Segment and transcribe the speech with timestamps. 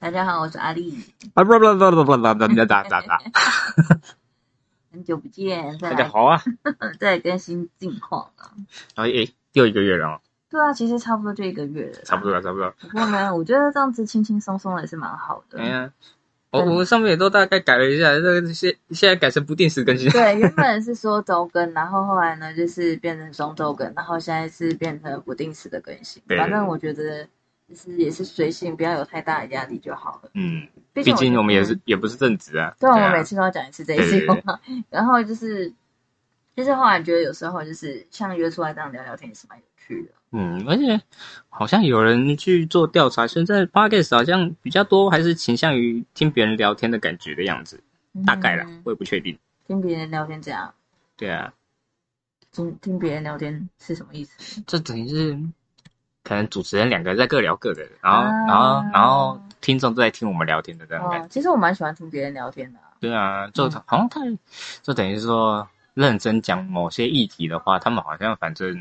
[0.00, 0.98] 大家好我是阿丽
[1.34, 2.12] 啊不不不不不不
[4.92, 6.42] 很久不见大家好啊。
[6.98, 8.50] 在更新近况啊。
[8.94, 15.92] 然后诶又一个月了对啊其实差不多就一个月差不多了差不多不过呢我觉得这样子轻轻松松也是蛮好的。
[16.54, 20.08] 我我上面也都大概改了一下这个现现在改成不定时更新。
[20.10, 26.22] 对原本 是说周更然后后来呢就是变成双周更然后现在是变成不定时的更新。
[26.28, 27.26] 反正我觉得
[27.68, 30.30] 就是也是随性，不要有太大的压力就好了。
[30.34, 32.74] 嗯，毕毕竟我们也是也不是正职啊。
[32.78, 34.60] 对，我啊们每次都要讲一次这一句话。
[34.90, 35.72] 然后就是，
[36.54, 40.12] 就是后来觉得有时候就是像约出来这样聊聊天也是蛮有趣的。
[40.36, 41.00] 嗯，而且
[41.48, 47.80] 好像有人去做调查，现在 podcast 好像比较多，还是倾向于听别人聊天的感觉的样子，
[48.26, 49.38] 大概啦嗯，我也不确定。
[49.66, 50.74] 听别人聊天这样，
[51.16, 51.54] 对啊，
[52.50, 54.62] 听听别人聊天是什么意思？
[54.66, 55.38] 这等于是
[56.24, 61.26] 可能主持人两个在各聊各的，然后、啊然后然后听众都在听我们聊天的这样感觉。
[61.26, 64.20] 哦，其实我蛮喜欢听别人聊天的啊、对啊，就嗯好像太，
[64.82, 68.76] 就等于是说认真讲某些议题的话，他们好像反正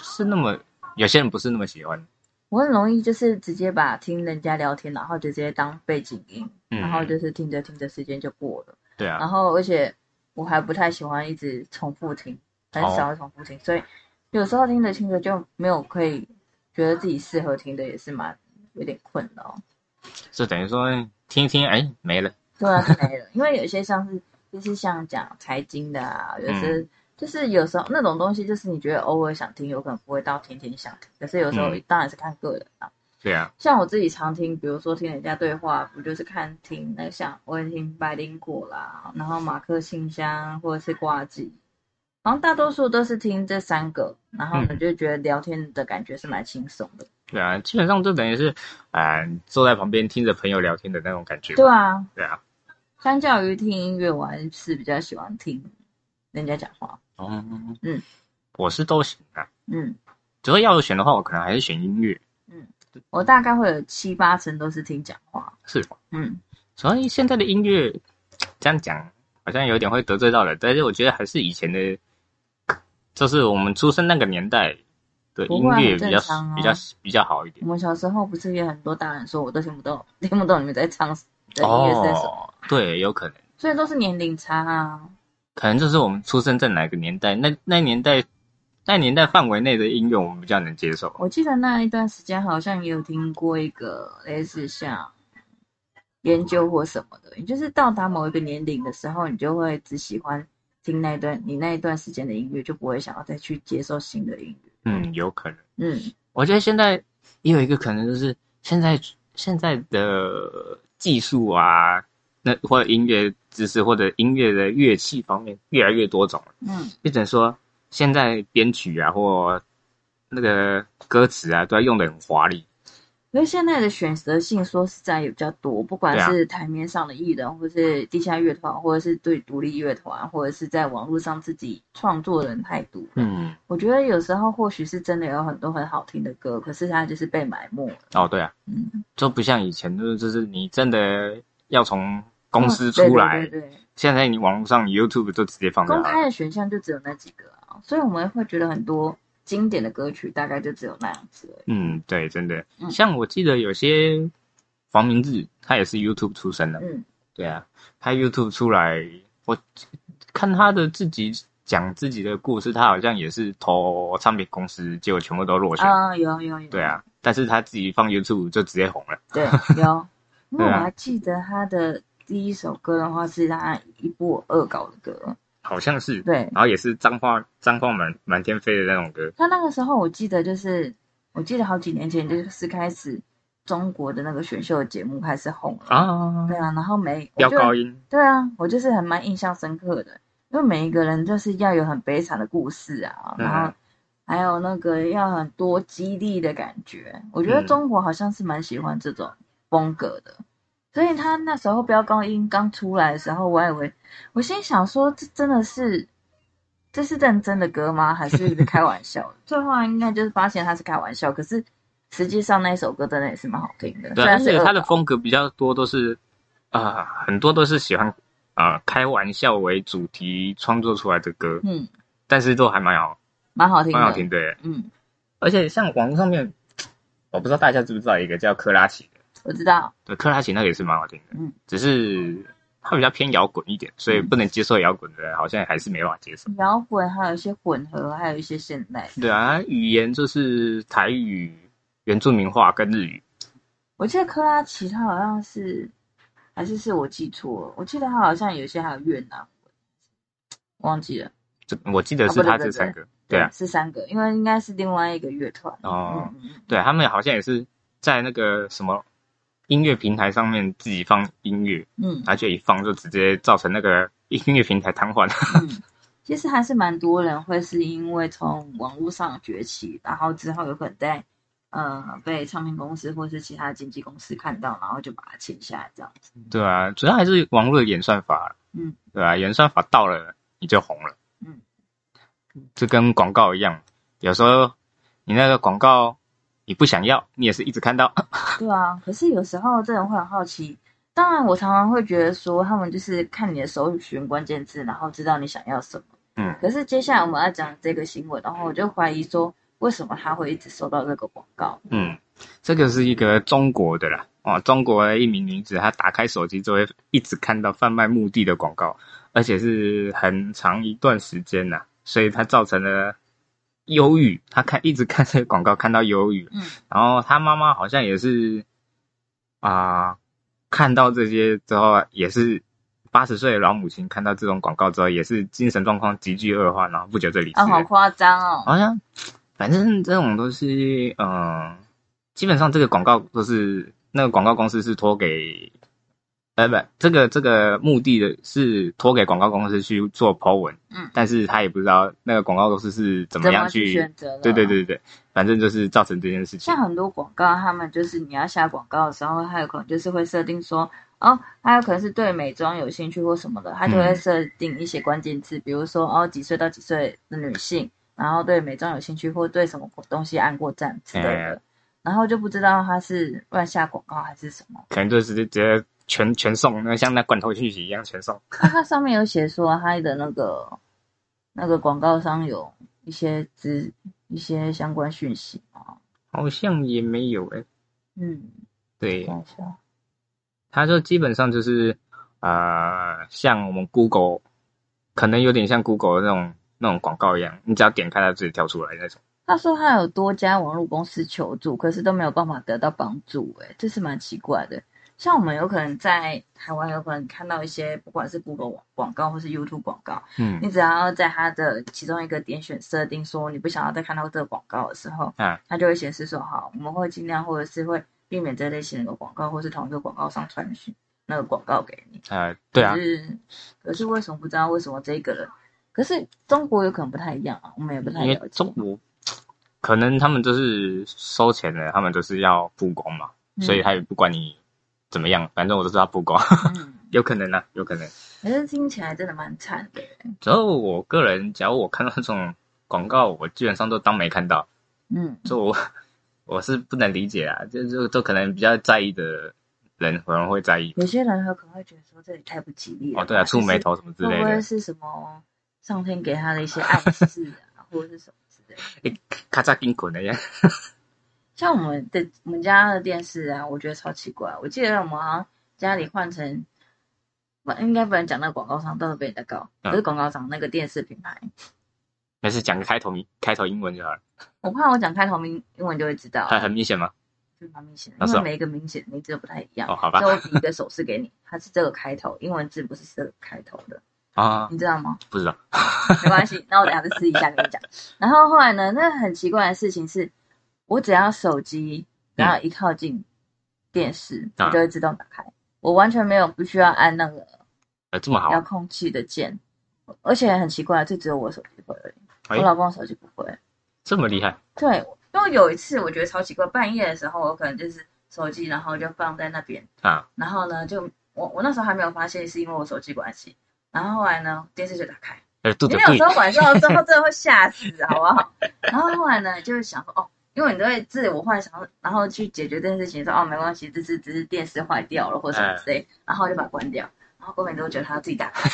[0.00, 0.56] 是那么，
[0.96, 2.02] 有些人不是那么喜欢。
[2.48, 8.74] 我很容易就是直接把听人家聊天，然后就直接当背景音，嗯然后就是听着听着时间就过了。
[8.96, 9.92] 对啊然，后而且
[10.34, 12.38] 我还不太喜欢一直重复听，
[12.72, 13.82] 很哦少重复听，所以
[14.30, 16.26] 有时候听着听着就没有可以
[16.76, 18.38] 觉得自己适合听的，也是蛮
[18.74, 19.56] 有点困扰。
[20.30, 20.86] 是等于说
[21.26, 22.30] 听一听，哎，没了。
[22.58, 23.26] 对啊，就没了。
[23.32, 24.20] 因为有些像是
[24.52, 31.08] 就是像讲财经的啊，有些、嗯就是有时候那种东西，就是你觉得偶尔想听，有可能不会到天天想听。
[31.18, 32.90] 可是有时候嗯当然是看个人啊。
[33.22, 41.50] 对啊，像我自己常听，比如说听人家对话，不就是看听那个像我也听白灵果啦，然后马克信箱或者是挂机，
[42.26, 47.06] 好像大多数都是听这三个，然后呢嗯就觉得聊天的感觉是蛮轻松的。
[47.28, 48.52] 对啊，基本上就等于是，
[48.90, 51.54] 啊、坐在旁边听着朋友聊天的那种感觉。
[51.54, 52.36] 对啊，对啊，
[53.00, 55.62] 相较于听音乐，我还是比较喜欢听
[56.32, 56.98] 人家讲话。
[57.14, 57.44] 哦，
[57.82, 58.02] 嗯，
[58.54, 59.46] 我是都行啊。
[59.66, 59.94] 嗯。
[60.42, 62.20] 只要要选的话，我可能还是选音乐。
[62.48, 62.66] 嗯
[63.10, 65.52] 我大概会有七八成都是听讲话。
[65.64, 65.96] 是吧？
[66.10, 66.40] 嗯，
[66.74, 67.92] 所以现在的音乐
[68.58, 69.08] 这样讲，
[69.44, 71.96] 好像有点会得罪到人，但是我觉得还是以前的，
[73.16, 74.76] 就是我们出生那个年代
[75.34, 76.20] 的音乐比较、
[76.54, 76.70] 比较
[77.02, 77.70] 比较好一点我。
[77.70, 81.14] 们小时候不是也很多大人说我都听不懂， 听不懂你们在唱的
[81.64, 85.00] 音乐是什么，哦，对，有可能，所以都是年龄差啊。
[85.54, 88.22] 可能就是我们出生在哪个年代，那那年代
[88.84, 91.10] 那年代范围内的音乐，我们比较能接受。
[91.18, 95.10] 我记得那一段时间好像也有听过一个类似像
[96.22, 100.46] 研究或什么的，你就是到达某一个年龄的时候，你就会只喜欢
[100.86, 104.70] 听那一段你那一段时间的音乐，就不会想要再去接受新的音乐。
[104.84, 105.58] 嗯，有可能。
[105.78, 106.00] 嗯，
[106.32, 107.02] 我觉得现在
[107.42, 108.98] 也有一个可能，就是现在
[109.34, 112.00] 现在的技术啊，
[112.40, 116.54] 那或者音乐知识或者音乐的乐器方面越来越多种了。
[116.60, 117.58] 嗯，就等于说，
[117.90, 119.60] 现在编曲啊或
[120.28, 122.64] 那个歌词啊，都要用的很华丽。
[123.36, 133.02] 因为现在的选择性说实在也比较多，不管是台面上的艺人，或是地下乐团，或者是对独立乐团，或者是在网络上自己创作人太多。
[133.14, 137.96] 嗯，我觉得有时候或许是真的有很多很好听的歌，可是它就是被埋没了。
[138.14, 141.36] 哦，对啊，嗯，就不像以前，就是就是你真的
[141.68, 149.14] 要从公司出来，对对对现在你网络上 YouTube 就直接放公开的选项就只有那几个啊，所以我们会觉得很多
[149.46, 151.64] 经典的歌曲大概就只有那样子而已。
[151.68, 152.90] 嗯，对，真的，嗯。
[152.90, 154.28] 像我记得有些
[154.92, 157.02] 黄明志，他也是 YouTube 出身的，嗯，
[157.34, 157.64] 对啊，
[157.98, 159.02] 他 YouTube 出来，
[159.46, 159.56] 我
[160.34, 161.32] 看他的自己
[161.64, 165.86] 讲自己的故事，他好像也是投唱片公司，结果全部都落选。
[165.86, 169.18] 啊，有有有，对啊，但是他自己放 YouTube 就直接红了。
[169.32, 169.46] 对，
[169.80, 170.06] 有，
[170.50, 175.36] 因为我还记得他的第一首歌的话是他一部恶搞的歌，
[175.66, 176.48] 好像是，对。
[176.52, 179.30] 然后也是脏话脏话满满天飞的那种歌。
[179.36, 180.94] 他那个时候我记得就是，
[181.32, 183.20] 我记得好几年前就是开始
[183.64, 186.46] 中国的那个选秀节目开始红了，啊。
[186.48, 190.20] 对，啊，然后每飙高音，对啊，我就是很蛮印象深刻的，
[190.50, 193.44] 因为每一个人就是要有很悲惨的故事啊，嗯。
[193.44, 193.72] 然后
[194.24, 197.22] 还有那个要很多激励的感觉。
[197.32, 197.66] 我觉得嗯。
[197.66, 199.30] 中国好像是蛮喜欢这种
[199.68, 200.36] 风格的，
[200.96, 203.92] 所以他那时候飙高音刚出来的时候，我还以为
[204.32, 206.08] 我心想说，这真的是
[206.90, 208.14] 这是认真的歌吗？
[208.14, 209.34] 还是开玩笑的？
[209.44, 211.62] 最后应该就是发现他是开玩笑，可是
[212.12, 216.16] 实际上那一首歌真的也是蛮好听的，对，虽然是而且他的风格比较多都是
[216.70, 218.10] 啊、很多都是喜欢
[218.54, 221.86] 啊、开玩笑为主题创作出来的歌，嗯
[222.26, 223.18] 但是都还蛮好
[223.52, 224.56] 蛮好听的，蛮好听的。
[224.62, 224.82] 嗯
[225.40, 226.50] 而且像网络上面，
[227.32, 229.15] 我不知道大家知不知道一个叫克拉奇的，
[229.46, 232.44] 我知道，对，克拉奇那个也是蛮好听的，嗯，只是
[232.80, 236.50] 它比较偏摇滚一点，所以不能接受摇滚的人好像还是没办法接受。
[236.58, 239.08] 摇滚还有一些混合，还有一些现代。
[239.20, 241.56] 对啊，语言就是台语、
[242.04, 243.22] 原住民话跟日语。
[243.96, 245.88] 我记得克拉奇他好像是，
[246.54, 247.74] 还是是我记错了？
[247.76, 249.72] 我记得他好像有些还有越南文，
[250.78, 251.30] 忘记了。
[251.66, 255.72] 这我记得是他这三个，对啊，是三个，因为应该是另外一个乐团。
[255.82, 256.28] 哦，
[256.68, 257.66] 对他们好像也是
[258.00, 259.04] 在那个什么
[259.66, 262.22] 音乐平台上面自己放音乐，嗯。
[262.26, 265.28] 而且一放就直接造成那个音乐平台瘫痪。
[265.60, 265.82] 嗯，
[266.22, 271.24] 其实还是蛮多人会是因为从网络上崛起，然后之后有可能在
[271.70, 276.32] 呃被唱片公司或是其他经纪公司看到，然后就把它签下来这样子。
[276.50, 281.60] 对啊，主要还是网络的演算法，嗯，对啊，演算法到了你就红了，嗯，
[282.74, 283.80] 这跟广告一样，
[284.20, 284.72] 有时候
[285.24, 286.16] 你那个广告
[286.66, 288.12] 你不想要，你也是一直看到，
[288.58, 290.76] 对啊，可是有时候这人会很好奇。
[291.14, 296.04] 当然，我常常会觉得说，他们就是看你的搜寻关键字，然后知道你想要什么。
[296.36, 301.80] 嗯，可是接下来我们要讲这个新闻，然后我就怀疑说，为什么他会一直收到这个广告？
[301.90, 302.18] 嗯，
[302.60, 308.94] 这个是一个中国的啦，哦，中国的一名女子，她打开手机就会一直看到贩卖墓地的广告，
[309.32, 313.16] 而且是很长一段时间呐、所以她造成了
[313.86, 318.64] 忧郁，他看一直看这个广告看到忧郁，嗯然后他妈妈好像也是
[319.60, 320.16] 啊、
[320.70, 322.62] 看到这些之后也是。
[323.12, 328.62] 八十岁的老母亲看到这种广告之后，也是精神状况急剧恶化，然后不久就离世啊，好夸张哦！
[328.66, 329.00] 好像
[329.54, 331.78] 反正这种都是，嗯、
[332.34, 335.72] 基本上这个广告都是那个广告公司是托给，
[336.56, 344.38] 呃，不，这个这个目的的是托给广告公司去做 po 文，嗯但是他也不知道那个广告公司是怎么样去，选择？
[344.38, 345.00] 对对对对对，
[345.34, 346.82] 反正就是造成这件事情像。
[346.82, 361.58] 很多广告，他们就是你要下广告的时候，他有可能就是会设定说，哦，他有可能是对美妆有兴趣或什么的，他就会嗯设定一些关键字，比如说哦几岁到几岁的女性，然后对美妆有兴趣或对什么东西按过赞之类的，哎
[362.02, 364.80] 然后就不知道他是乱下广告还是什么。
[364.88, 368.40] 可能就是直接全全送，那像那罐头讯息一样全送。
[368.62, 370.78] 那它上面有写说它的那个
[371.52, 372.72] 那个广告商有
[373.04, 373.92] 一些资
[374.28, 375.98] 一些相关讯息啊，
[376.30, 377.64] 好像也没有诶、
[378.16, 378.42] 嗯，
[378.98, 379.76] 对，看一下，
[380.70, 381.96] 它就基本上就是
[382.40, 384.40] 呃，像我们 Google，
[385.14, 389.20] 可能有点像 Google 的那种那种广告一样，你只要点开它自己跳出来那种。
[389.46, 394.82] 他说他有多家网络公司求助，可是都没有办法得到帮助，诶，这是蛮奇怪的。
[395.18, 410.94] 像我们有可能在台湾有可能看到一些，不管是 Google 广告或是 YouTube 广告，嗯你只要在它的其中一个点选设定说你不想要再看到这个广告的时候，啊，它就会显示说好，我们会尽量或者是会避免这类型的广告，或是同一个广告上传讯
[411.26, 412.20] 那个广告给你。
[412.28, 413.38] 呃，对啊可，是
[413.82, 415.48] 可是为什么不知道为什么这个人？
[415.92, 418.48] 可是中国有可能不太一样啊，我们也不太因为了解。
[418.48, 418.98] 中国
[419.80, 423.30] 可能他们就是收钱的，他们就是要曝光嘛，
[423.62, 424.54] 所以他也不管你
[425.10, 426.40] 怎么样，反正我都知道曝光，
[426.76, 428.06] 嗯， 有可能啊，有可能。
[428.42, 430.02] 可是听起来真的蛮惨的。
[430.40, 432.54] 之后我个人，假如我看到这种
[432.88, 434.68] 广告，我基本上都当没看到，
[435.08, 435.76] 嗯，就我
[436.44, 439.52] 我是不能理解啊，就就都可能比较在意的
[439.96, 440.92] 人可能会在意。
[440.96, 443.22] 有些人他可能会觉得说这里太不吉利了。
[443.22, 445.42] 哦，对啊，触眉头什么之类的，会不会是什么
[445.82, 449.16] 上天给他的一些暗示啊，或者是什么之类的？
[449.50, 450.36] 咔嚓金滚的样。
[451.56, 454.54] 像我们的我们家的电视啊，我觉得超奇怪。
[454.62, 455.46] 我记得我们好像
[455.76, 456.64] 家里换成，
[457.64, 459.68] 不应该不能讲那个广告商，到时候被人家告。
[459.82, 461.40] 嗯不是广告商，那个电视品牌，
[462.40, 464.20] 没事，讲个开头名，开头英文就好了。
[464.60, 467.10] 我怕我讲开头名英文就会知道，很很明显吗？
[467.58, 469.88] 就蛮明显的，因为每一个明显名字都不太一样。
[469.88, 474.02] 哦，好吧所以，我比一个手势给你，它是这个开头，英文字不是这个开头的，
[474.34, 475.18] 啊，你知道吗？
[475.30, 475.56] 不知道。
[476.22, 477.80] 没关系，那我等下再试一下跟你讲。
[478.18, 480.30] 然后后来呢，那很奇怪的事情是，
[480.86, 483.24] 我只要手机然后一靠近
[483.92, 485.44] 电视，就会自动打开，
[485.80, 487.46] 我完全没有不需要按那个
[488.10, 489.58] 呃，这么好遥，控器的键，
[490.22, 492.14] 而且很奇怪，这只有我手机会而已，
[492.48, 493.58] 哎我老公的手机不会。
[494.04, 503.56] 这么厉害，对，因为有一次我觉得超奇怪，半夜的时候我可能就是手机，然后就放在那边，啊，然后呢就我我那时候还没有发现是因为我手机关系，
[503.90, 505.36] 然后后来呢电视就打开。
[505.66, 508.52] 因为有时候晚上之后真的会吓死，好不好？
[508.82, 511.70] 然后后来呢，就是想说，哦，因为你都会自我幻想，
[512.00, 517.08] 然后去解决这件事情，说哦没关系，这是只是电视坏掉了或什么之类，然后就把它关掉，
[517.38, 518.70] 然后过没多久它自己打开，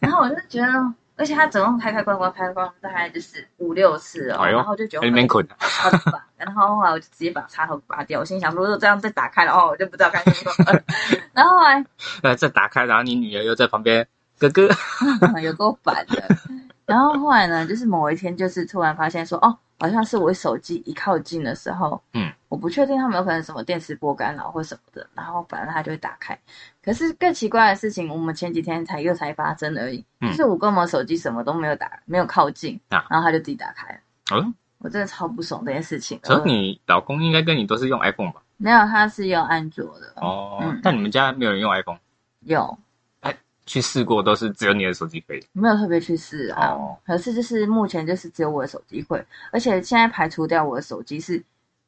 [0.00, 0.68] 然后我就觉得
[1.16, 10.84] 而且他总共开开关关开开关关大概就是五六次哦，然后就觉得在那边捆，超烦， 然后后来我就直接把插头拔掉，我心想，如果这样再打开的话，我就不知道该怎么办。
[11.32, 11.84] 然后后来
[12.22, 14.06] 呃，再打开，然后你女儿又在旁边，
[14.38, 14.68] 哥哥，
[15.40, 16.22] 有够烦的。
[16.86, 26.38] 然后后来呢，就是某一天，就是突然发现说，哦，好像是我手机一靠近的时候，嗯，我不确定他们有可能什么电磁波干扰或什么的，然后反正它就会打开。
[26.84, 30.30] 可是更奇怪的事情，我们前几天才又才发生而已，嗯。
[30.30, 33.04] 就是我跟我手机什么都没有打，没有靠近，啊。
[33.10, 33.98] 然后它就自己打开了。
[34.36, 36.28] 嗯，我真的超不爽这件事情的。
[36.28, 38.40] 所以你老公应该跟你都是用 iPhone 吧？
[38.58, 41.98] 没有，他是用安卓的，哦嗯，但你们家没有人用 iPhone，
[42.42, 42.78] 有
[43.66, 45.46] 去试过都是只有你的手机可以。
[45.52, 46.68] 没有特别去试啊？
[46.68, 51.42] 哦可是就是目前就是只有我的手机会，而且现在排除掉我的手机是，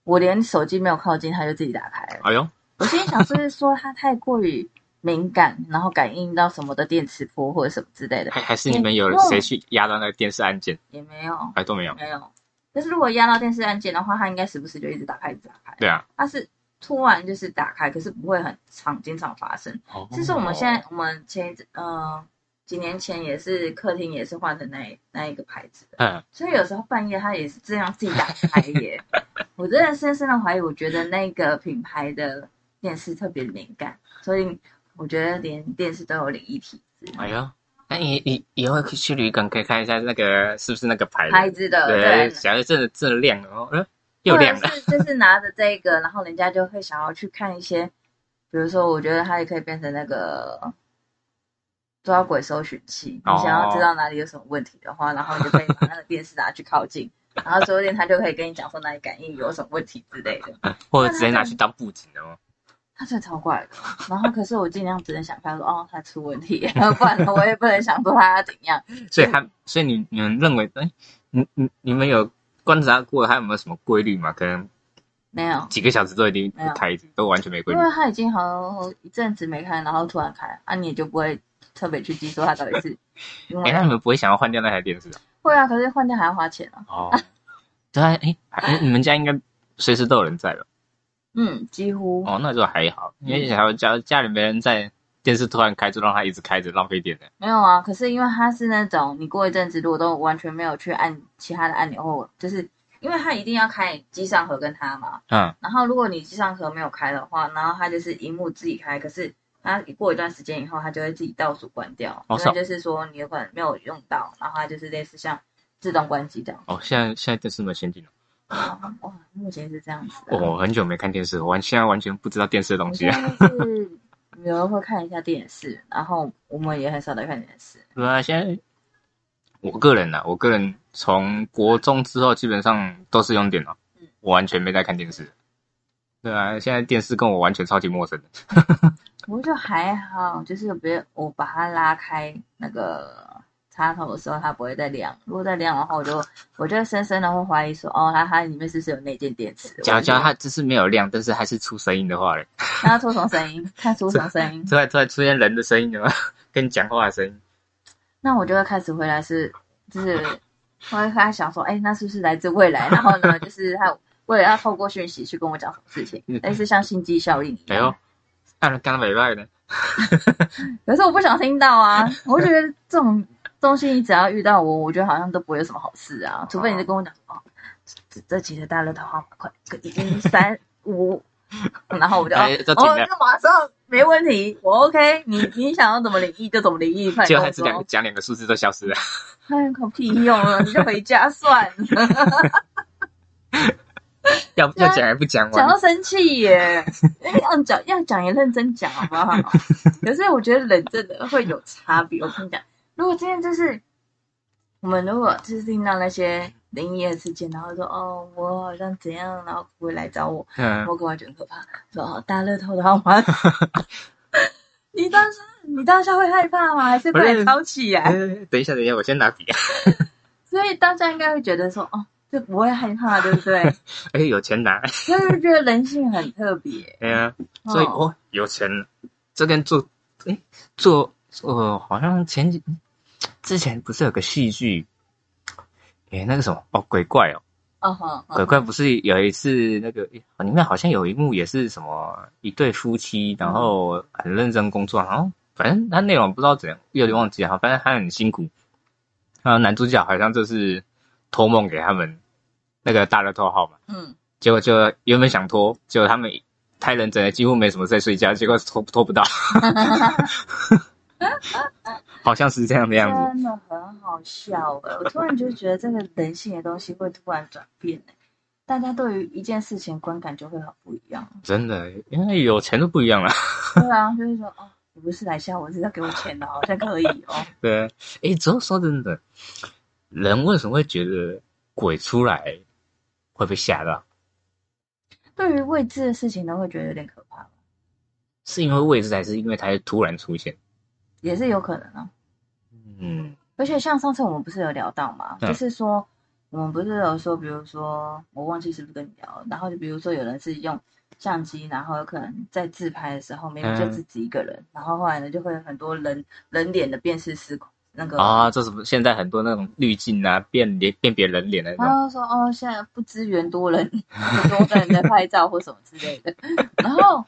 [0.05, 2.21] 我连手机没有靠近，它就自己打开了。
[2.25, 2.47] 哎呦，
[2.79, 4.69] 我心里想，是不是说它太过于
[5.01, 8.31] 敏感，然后感应到什么的电磁波或者什么之类的？
[8.31, 10.79] 还还是你们有嗯谁去压到那个电视按键？
[10.91, 11.95] 也没有，哎，都没有。
[11.95, 12.23] 没有。
[12.73, 15.77] 但是如果压到电视按键的话，它应该时不时就一直打开，一直打开。
[15.79, 16.49] 对啊，它是
[16.85, 19.73] 突然就是打开，可是不会很常经常发生。
[19.91, 22.23] 哦其实我们现在，我们前一阵呃
[22.67, 29.03] 几年前也是客厅也是换成那那一个牌子的，嗯，所以有时候半夜它也是这样自己打开耶。
[29.57, 32.47] 我真的深深的怀疑，我觉得那个品牌的
[32.81, 34.59] 电视特别敏感，所以
[34.97, 37.13] 我觉得连电视都有灵异体质。
[37.17, 37.49] 哎呦，
[37.89, 41.69] 那你以以后去旅馆可以看一下那个是不是那个牌牌子？
[41.69, 43.87] 的，对，对，假如真的真的亮了，哦，呃
[44.25, 44.61] 又亮了。
[44.61, 47.87] 或者是就是拿着这个，然后人家就会想要去看一些，
[48.51, 50.75] 比如说，我觉得它也可以变成那个
[52.03, 53.23] 抓鬼搜寻器。
[53.25, 60.77] 你哦想要知道哪里有什么问题的话，然后你就可以把那个电视拿去靠近，然后说不定他就可以跟你讲说哪里感应有什么问题之类的。
[60.91, 62.37] 或者直接拿去当布景的哦。
[62.97, 63.77] 他真的超怪的，
[64.09, 66.65] 然后可是我尽量只能想看说，哦，他出问题，
[66.97, 68.81] 不然我也不能想说他要怎样。
[69.11, 70.89] 所以他，所以你你们认为，哎，
[71.31, 72.31] 你你你们有
[72.65, 74.33] 观察过它有没有什么规律嘛？
[74.33, 74.69] 可能
[75.31, 77.85] 没有，几个小时都已经不开，都完全没规律因。
[77.85, 81.39] 为它已经好一阵子没开，然后突然开，啊，你也就不会
[81.75, 82.97] 特别去记住它到底是
[83.65, 85.21] 哎，那你们不会想要换掉那台电视啊？
[85.43, 86.85] 会啊，可是换掉还要花钱啊。
[86.89, 87.11] 哦，
[87.93, 89.39] 对啊，哎，还你们家应该
[89.77, 90.65] 随时都有人在吧？
[91.35, 94.91] 嗯，几乎哦，那就还好，因为假如家家里没人在，
[95.25, 97.25] 电视突然开就让它一直开着，浪费电的。
[97.39, 97.81] 没有啊。
[97.81, 102.69] 可是因为它是那种你过一阵子如果都完全没有去按其他的按钮，或就是
[103.01, 105.21] 因为它一定要开机上盒跟它嘛。
[105.31, 115.41] 嗯，然后如果你机上盒没有开的话，然后它就是荧幕自己开，可是它过一段时间以后，它就会自己倒数关掉，哦是哦因为就是说你有可能没有用到，然后它就是类似像
[115.81, 116.63] 自动关机这样。
[116.67, 118.11] 哦，现在现在电视那么先进了。
[119.01, 123.19] 哇，目前是这样子我很久没看电视，我完现在完全不知道电视的东西啊。
[123.41, 123.91] 是
[124.43, 127.79] 有人会看一下电视，然后我们也很少在看电视。
[127.95, 128.59] 对啊，现在
[129.61, 135.31] 我个人呢、啊，我个人从国中之后基本上都是用电脑，嗯我完全没在看电视。
[136.23, 138.95] 对啊，现在电视跟我完全超级陌生的。
[139.29, 143.43] 我就还好，就是别我把它拉开那个
[143.75, 145.17] 插头的时候，它不会再亮。
[145.25, 146.23] 如果再亮的话，我就
[146.57, 149.75] 我就深深的会怀疑说，哦，它它里面是不是有内建电池？
[149.83, 152.47] 假如它它只是没有亮，但是还是出声音的话嘞，
[152.85, 153.73] 那它出什么声音？
[153.77, 154.65] 看出什么声音？
[154.65, 156.13] 突然突然出现人的声音了吗，
[156.53, 157.41] 跟你讲话的声音，
[158.23, 159.53] 那我就会开始回来是，
[159.91, 160.25] 就是
[160.91, 162.89] 我会开始想说，哎，那是不是来自未来？
[162.91, 167.77] 然后呢，就是他为了要透过讯息去跟我讲什么事情，类似像心机效应一样。
[167.77, 167.95] 哎呦，
[168.61, 169.45] 看刚没外呢。
[170.87, 172.09] 可是我不想听到啊！
[172.27, 173.25] 我觉得这种
[173.65, 176.47] 东西，你只要遇到我，我觉得好像都不会有什么好事啊。
[176.51, 177.41] 除非你是跟我讲哦，
[178.11, 181.23] 这这期的大乐透号码快个一三五，
[181.89, 182.75] 然后我就哦，哎就
[183.19, 183.51] 马上
[183.87, 185.51] 没问题，我 OK 你。
[185.55, 187.85] 你想要怎么灵异就怎么灵异，快结点跟我说果还是两个。
[187.85, 188.97] 讲两个数字都消失了。
[189.49, 192.63] 哎，有屁用了，你就回家算了。
[194.55, 196.85] 要要讲还不讲完讲到，生气耶，
[197.43, 199.37] 要讲要讲也认真讲好不好？
[200.03, 202.23] 可是我觉得人真的会有差别。
[202.23, 202.61] 我跟你讲，
[202.95, 203.81] 如果今天就是
[204.81, 211.57] 我们如果就是听到那些灵异的事件，然后说哦我好像怎样，然后不会来找我，嗯，我可能觉得很可怕。
[211.93, 213.23] 说哦大乐透的号码，
[214.93, 216.85] 你当时你当下会害怕吗？
[216.85, 218.03] 还是会来抄起来？
[218.03, 218.13] 哎
[218.51, 219.47] 等一下，等一下，我先拿笔。
[220.49, 223.75] 所以大家应该会觉得说哦，就不会害怕，对不对？
[224.13, 224.81] 哎，有钱拿。
[224.87, 226.97] 所以我觉得人性很特别。
[227.01, 227.35] 对啊，
[227.65, 228.87] 所以哦哦，有钱了，
[229.35, 229.89] 这跟做
[230.27, 230.39] 哎
[230.77, 232.63] 做呃好像前几
[233.45, 234.85] 之前不是有个戏剧，
[236.11, 237.39] 哎那个什么哦鬼怪哦，
[237.81, 248.49] 嗯哼，嗯鬼怪不是有一次那个诶里面好像有一幕也是什么一对夫妻，然后很认真工作，然后反正他内容不知道怎样，有点忘记了，反正他很辛苦，
[249.43, 250.83] 然后男主角好像就是
[251.31, 252.19] 托梦给他们
[252.83, 256.31] 那个大乐透号嘛，嗯，结果就原本想托，结果他们
[256.81, 259.23] 太认真了，几乎没什么在睡觉，结果托托不到，
[262.23, 263.33] 好像是这样的样子。
[263.33, 264.97] 真的很好笑哎！
[264.99, 268.15] 我突然就觉得这个人性的东西会突然转变哎，
[268.67, 271.27] 大家对于一件事情观感就会很不一样。
[271.43, 273.31] 真的，因为有钱都不一样了。
[273.75, 277.35] 对啊，就是说哦，你不是来吓我，是要给我钱的，好像可以哦。
[277.61, 277.85] 对，
[278.23, 279.19] 哎，只有说真的，
[280.09, 281.41] 人为什么会觉得
[281.75, 282.59] 鬼出来
[283.33, 284.03] 会被吓到？
[285.37, 287.47] 对于未知的事情呢，会觉得有点可怕。
[288.45, 290.57] 是因为未知，还是因为它突然出现？
[291.25, 292.09] 也是有可能啊。
[293.01, 296.07] 嗯，而且像上次我们不是有聊到嘛，嗯就是说
[296.51, 300.79] 我们不是有说，比如说我忘记是不是跟你聊了，然后就比如说有人是用
[301.19, 308.85] 相机，然后有可能在自拍的时候明明就嗯自己一个人，然后后来呢就会有很多人人脸的辨识失控那个啊，这什么？
[308.85, 311.97] 现在很多那种滤镜啊，辨别辨别人脸的那然。
[311.97, 313.89] 后说哦，现在不支援多人
[314.51, 316.35] 多个人在拍照或什么之类的。
[316.77, 317.25] 然后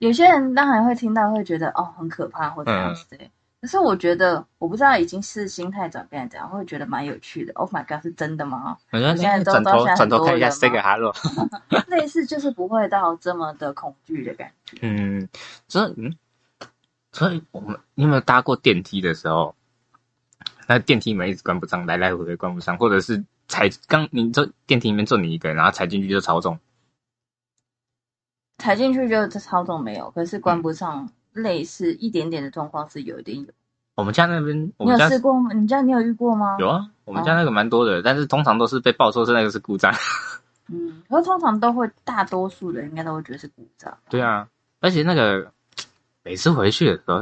[0.00, 3.30] 有些人当然会听到，会觉得哦很可怕或者样子之类。
[3.60, 7.52] 可是我觉得，我不知道已经是心态转变怎样，会觉得蛮有趣的。
[7.52, 8.78] Oh my god，是真的吗？
[8.90, 11.14] 我现在都转头到现在转头看一下很多人 say 个 hello。
[11.88, 14.78] 类似就是不会到这么的恐惧的感觉。
[14.80, 15.28] 嗯，
[15.68, 16.16] 所以嗯，
[17.12, 19.54] 所以我们你有没有搭过电梯的时候，
[20.66, 26.58] 那电梯门一直关不上，来来回回关不上，或者是踩刚你坐电梯里面坐你一个人，然后踩进去就超重。
[28.60, 33.46] 踩进去就操纵没有，可是关不上，类似一点点的状况是有一点有。
[33.96, 35.52] 我们家那边，我你有家试过吗？
[35.52, 36.56] 你家你有遇过吗？
[36.58, 39.92] 有啊，我们家那个蛮多的，但是通常都是被爆说是那个是故障。
[40.68, 43.98] 嗯，可是通常都会，大多数人应该都会觉得是故障。
[44.08, 44.46] 对啊，
[44.80, 45.50] 而且那个
[46.22, 47.20] 每次回去的时候，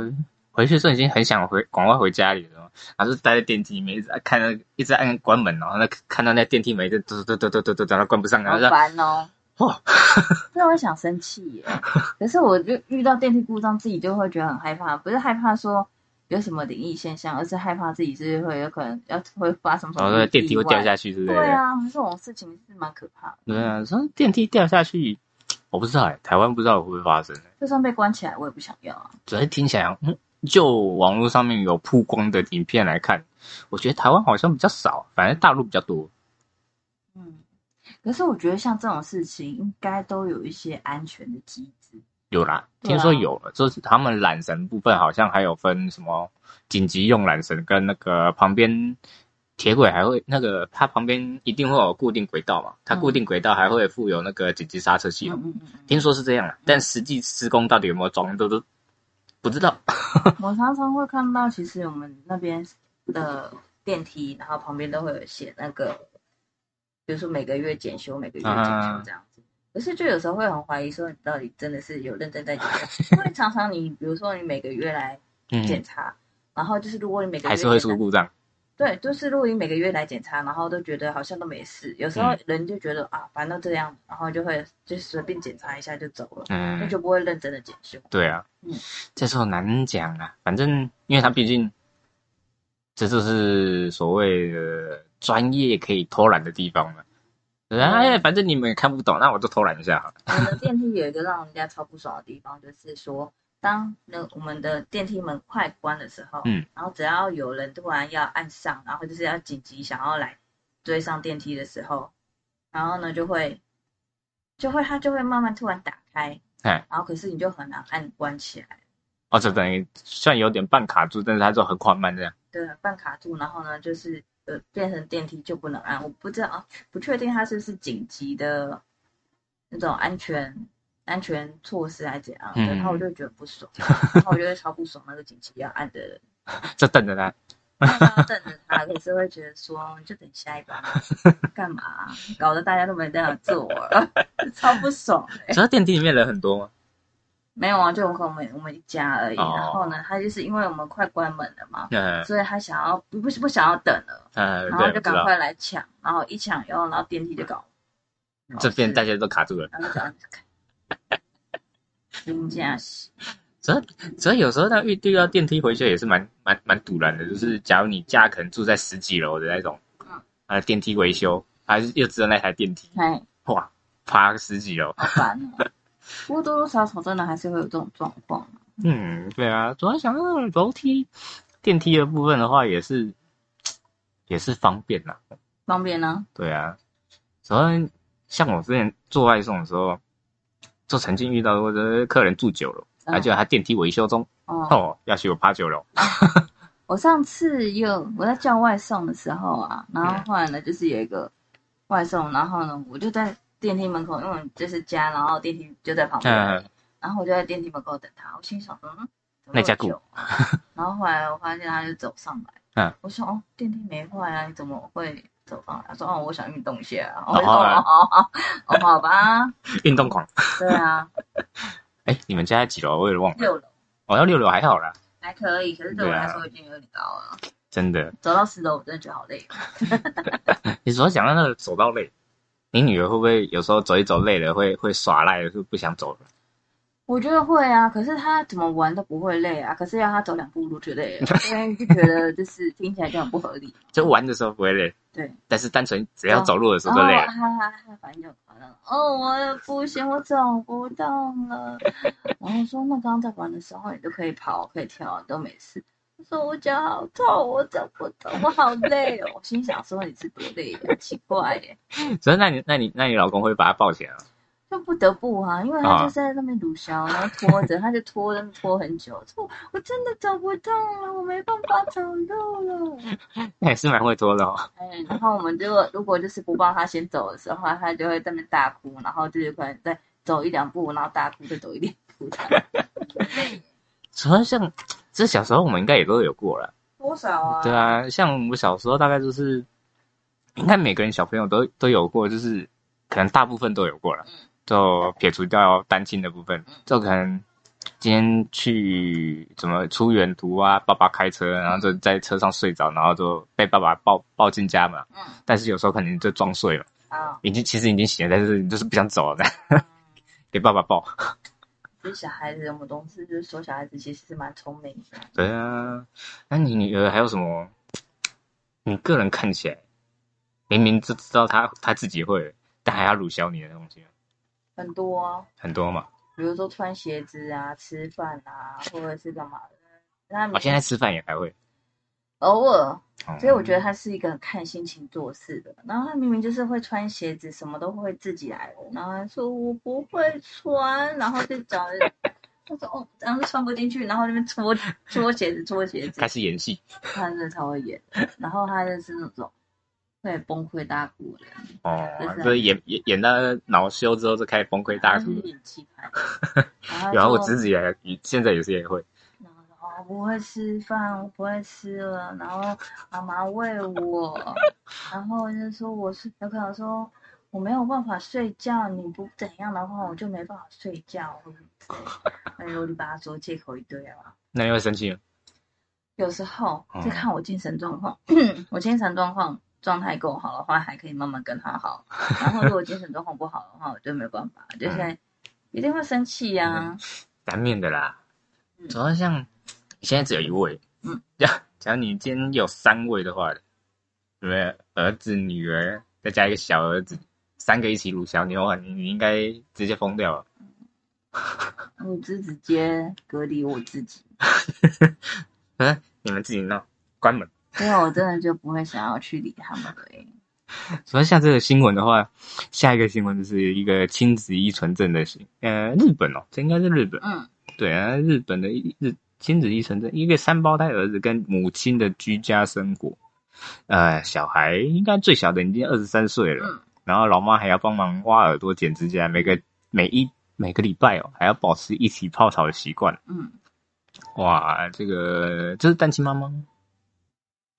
[0.51, 9.29] 回去的时候已经很想回赶快回家里了，然后就待在电梯里面，一直看那个一直按关门，然后那看到那电梯门一直嘟嘟嘟嘟嘟嘟，然后关不上，然好后就烦哦。
[9.59, 9.81] 哦，
[10.55, 11.65] 真的会想生气耶。
[12.19, 15.87] 可是我就遇到电梯故障，自己就会觉得很害怕，不是害怕说
[16.29, 20.83] 有什么灵异现象，而是害怕自己是会有可能要会发生什么那电梯会掉。
[20.83, 21.35] 下去之类的。
[21.35, 23.39] 对啊，这种事情是蛮可怕的。
[23.47, 25.19] 对啊，说电梯掉下去，
[25.71, 29.11] 我不知道哎、台湾不知道会不会发生、就算被关起来，我也不想要啊。
[29.27, 30.17] 只是听起来，嗯，
[30.47, 33.25] 就网络上面有曝光的影片来看，
[33.71, 36.09] 我觉得台湾好像比较少，反正大陆比较多。
[37.17, 37.39] 嗯，
[38.09, 41.99] 可是我觉得像这种事情，应该都有一些安全的机制。
[42.31, 46.31] 有啦，听说有了，就是他们缆绳部分好像还有分什么
[46.71, 48.97] 紧急用缆绳跟那个旁边
[49.59, 55.53] 铁轨还会那个它旁边一定会有固定轨道嘛，它嗯固定轨道还会附有那个紧急刹车系统，
[55.87, 58.63] 听说是这样啊，但实际施工到底有没有装都都
[59.43, 59.77] 不知道。
[60.25, 60.35] 嗯。
[60.41, 62.67] 我常常会看到，其实我们那边
[63.13, 63.53] 的
[63.85, 65.95] 电梯，然后旁边都会有写那个，
[67.09, 69.41] 比如说每个月检修，每个月检修这样子。
[69.73, 73.17] 可是就有时候会很怀疑，说你到底真的是有认真在检查？
[73.17, 75.19] 因为常常你比如说你每个月来
[75.51, 76.15] 嗯，检查，
[76.53, 78.29] 然后就是如果你每个月还是会出故障。
[78.77, 87.99] 对，就是如果你每个月来检查，然后都觉得好像都没事，有时候嗯人就觉得、啊，反正都这样，然后就会就随便检查一下就走了，那嗯，就不会认真的检修。
[88.11, 88.75] 对啊，嗯
[89.17, 91.73] 这时候难讲啊，反正因为他毕竟
[92.95, 96.95] 这就是所谓的专业可以偷懒的地方
[97.69, 100.15] 哎，反正你们也看不懂，那我就偷懒一下好了。
[100.27, 110.39] 我们的电梯有一个让人家超不爽的地方，就是说，当那我们的电梯门快关的时候，嗯，然后只要有人突然要按上，然后就是要紧急想要来
[110.83, 112.11] 追上电梯的时候，
[112.73, 113.61] 然后呢就会
[114.57, 118.79] 就会它就会慢慢突然打开，哎，然后可是你就很难按关起来。
[119.29, 122.33] 哦，就等于算有点半卡住，但是它就很缓慢这样。
[122.51, 126.03] 对，半卡住，然后呢，就是呃，变成电梯就不能按。
[126.03, 128.81] 我不知道，啊不确定它是不是紧急的
[129.69, 130.67] 那种安全
[131.05, 133.71] 安全措施还是怎样的，嗯然后我就觉得不爽，
[134.15, 136.21] 然后我觉得超不爽那个紧急要按的人，
[136.77, 137.33] 就等着他。
[137.79, 141.01] 然后要瞪着他，可是会觉得说，就等下一班啊，
[141.55, 144.11] 干嘛啊、搞得大家都没地方坐了，
[144.53, 146.71] 超不爽的、只要电梯里面人很多吗？
[147.59, 149.37] 没有啊，就我和我们我们一家而已。
[149.37, 154.31] 哦然后呢，他就是因为我们快关门了嘛，嗯所以他想要不不不想要等了。
[154.35, 154.91] 嗯，然后。
[154.93, 157.65] 就赶快来抢，然后一抢以后，然后电梯就搞，
[158.59, 159.69] 这边大家，都卡住了。
[159.73, 159.95] 然后就
[162.49, 163.11] 这样子
[163.61, 167.29] 所以，所以有时候他遇遇到电梯回去也是蛮蛮蛮堵然的。
[167.29, 173.71] 就是假如你家可能住在十几楼的那种，嗯啊，电梯维修还是又只有那台电梯，哎，哇，
[174.07, 174.95] 爬个十几楼。
[174.97, 175.67] 好烦哦。
[176.27, 178.47] 不过多多少少真的还是会有这种状况，
[178.85, 180.21] 嗯，对啊，主要想到
[180.55, 181.07] 楼梯、
[181.63, 183.13] 电梯的部分的话，也是
[184.27, 185.17] 也是方便呐。
[185.67, 186.25] 方便呢？
[186.33, 186.77] 对啊，
[187.43, 187.69] 主要
[188.27, 189.99] 像我之前做外送的时候，
[190.87, 193.15] 就曾经遇到过的客人住九楼，嗯。
[193.15, 195.85] 而且他电梯维修中，哦，哦，要求我爬九楼，
[196.87, 201.31] 我上次有我在叫外送的时候啊，然后后来呢，就是有一个
[201.89, 206.65] 外送，然后呢，我就在电梯门口，因为就是家，然后电梯就在旁边，嗯，
[207.01, 209.09] 然后我就在电梯门口等他，我心想说，嗯，
[209.53, 210.01] 那家久
[210.75, 215.85] 然后后来我发现他就走上来，嗯，我说哦，电梯没坏啊，你怎么会走上来？
[215.89, 218.31] 他说哦，我想运动一下，哦我就说哦哦哦
[218.67, 219.53] 哦，好吧，
[219.85, 220.27] 运动狂。
[220.59, 221.09] 对啊，
[222.05, 222.99] 哎，你们家在几楼？
[222.99, 223.37] 我也忘了。
[223.39, 223.63] 六楼
[224.07, 227.37] 哦，要六楼还好啦，还可以，可是对我来说已经有点高了，
[227.71, 228.13] 真的。
[228.21, 229.47] 走到十楼我真的觉得好累。
[230.85, 232.11] 你主要讲到那个走到累，
[232.71, 236.19] 你女儿会不会有时候走一走累了，会会耍赖的，就不想走了？
[237.07, 239.75] 我觉得会啊，可是她怎么玩都不会累啊。
[239.75, 243.75] 可是要她走两步路就累了，因为就觉得就是听起来就很不合理。
[243.91, 247.27] 就玩的时候不会累，对，但是单纯只要走路的时候就累了。
[247.29, 251.79] 哈哈哈反正就很夸张，哦，我也不行，我走不动了。
[252.39, 255.83] 然后说那刚刚在玩的时候你都可以跑可以跳都没事。
[256.19, 259.31] 我说我脚好痛，我走不动，我好累哦。
[259.37, 261.79] 我心想说你是多累呀、奇怪耶。
[262.21, 264.19] 所以那你那你那你老公会把他抱起来吗？
[264.69, 272.99] 就不得不啊，因为他就是在那边鲁小，然后拖着，他就拖着拖很久，说我真的走不动了，我没办法走路了。
[273.61, 274.55] 那也是蛮会拖的哦。
[274.77, 282.65] 哎，然后我们如果如果就是不帮他先走的时候，他就会在那边大哭，然后就是可能再走一两步，然后大哭，再走一两步，这样
[284.13, 284.71] 主要像
[285.19, 286.73] 这小时候我们应该也都有过了。
[286.97, 287.61] 多少啊？
[287.61, 289.65] 对，啊，像我小时候大概就是，
[290.55, 292.69] 应该每个人小朋友都都有过，就是
[293.09, 294.25] 可能大部分都有过了。
[294.65, 297.43] 就撇除掉单亲的部分，就可能
[297.99, 305.05] 今天去怎么出远途啊，爸爸开车，然后就在车上睡着，然后就被爸爸抱抱进家嘛。
[305.17, 309.45] 嗯但是有时候可能就装睡了，啊，已经其实已经醒了，但是就是不想走了，
[310.53, 311.03] 给爸爸抱。
[312.03, 316.07] 其实小孩子我们都是就是说小孩子其实是蛮聪明的，对啊，
[316.49, 317.69] 那你女儿还有什么？
[318.85, 319.77] 你个人看起来
[320.69, 324.07] 明明就知道她她自己会，但还要辱笑你的东西
[324.77, 325.45] 很多啊。
[325.59, 326.07] 很多嘛。
[326.37, 329.77] 比如说穿鞋子啊、吃饭啊，或者是干嘛的。
[330.29, 331.53] 那我、现在吃饭也还会，
[332.39, 333.01] 偶尔，哦
[333.39, 335.75] 所以我觉得他是一个看心情做事的。
[335.85, 342.13] 然后他明明就是会穿鞋子，什么都会自己来的，然后他说我不会穿，然后就找人，
[342.65, 344.75] 他说哦，然后就穿不进去，然后那边搓
[345.09, 348.01] 搓鞋子、搓鞋子开，始演戏他真的超会演。
[348.39, 349.51] 然后他就是那种
[350.23, 351.47] 会崩溃大哭的，
[351.83, 352.09] 哦
[352.43, 353.31] 就是，演演演到
[353.67, 355.31] 恼羞之后就开始崩溃大哭。
[355.45, 356.11] 演气派。
[357.13, 359.05] 然后 我说侄子也现在也是也会，
[359.99, 362.35] 我不会吃饭，我不会吃了。
[362.39, 362.77] 然后
[363.11, 364.57] 妈妈喂我，
[365.13, 367.11] 然后就说我是有可能说
[367.51, 371.41] 我没有办法睡觉，你不怎样的话，我就没办法睡觉。
[372.59, 374.35] 哎呦，你把他说借口一堆啊。
[374.53, 375.19] 那你会生气吗？
[376.17, 378.19] 有时候哦是看我精神状况，
[378.71, 382.05] 我精神状况状态够好的话，还可以慢慢跟他好。
[382.41, 385.19] 然后如果精神状况不好的话，我就没有办法，就是
[385.71, 386.97] 一定会生气呀、
[387.45, 388.19] 难免的啦。
[388.79, 389.45] 嗯主要像你
[390.03, 393.61] 现在只有一位，嗯，假 假如你今天有三位的话，对
[394.41, 394.77] 不对？
[394.95, 397.19] 儿子、女儿，再加一个小儿子，
[397.57, 400.45] 三个一起撸小你的话，你你应该直接疯掉了。
[402.05, 404.21] 我就直接隔离我自己。
[405.77, 406.85] 嗯， 你们自己闹，
[407.19, 407.49] 关门。
[407.81, 410.27] 因为我真的就不会想要去理他们了耶。
[411.05, 412.31] 所以像这个新闻的话，
[412.73, 417.21] 下一个新闻就是一个亲子依存症的新，呃，日本哦，这应该是日本。
[417.23, 423.17] 嗯对啊，日本的一日亲子依存症，一个三胞胎儿子跟母亲的居家生活，
[423.87, 429.59] 呃，小孩应该最小的已经二十三岁了，嗯然后老妈还要帮忙挖耳朵、剪指甲，每个
[429.91, 433.19] 每一每个礼拜哦，还要保持一起泡澡的习惯。
[433.27, 433.51] 嗯，
[434.37, 436.65] 哇，这个这是单亲妈妈吗？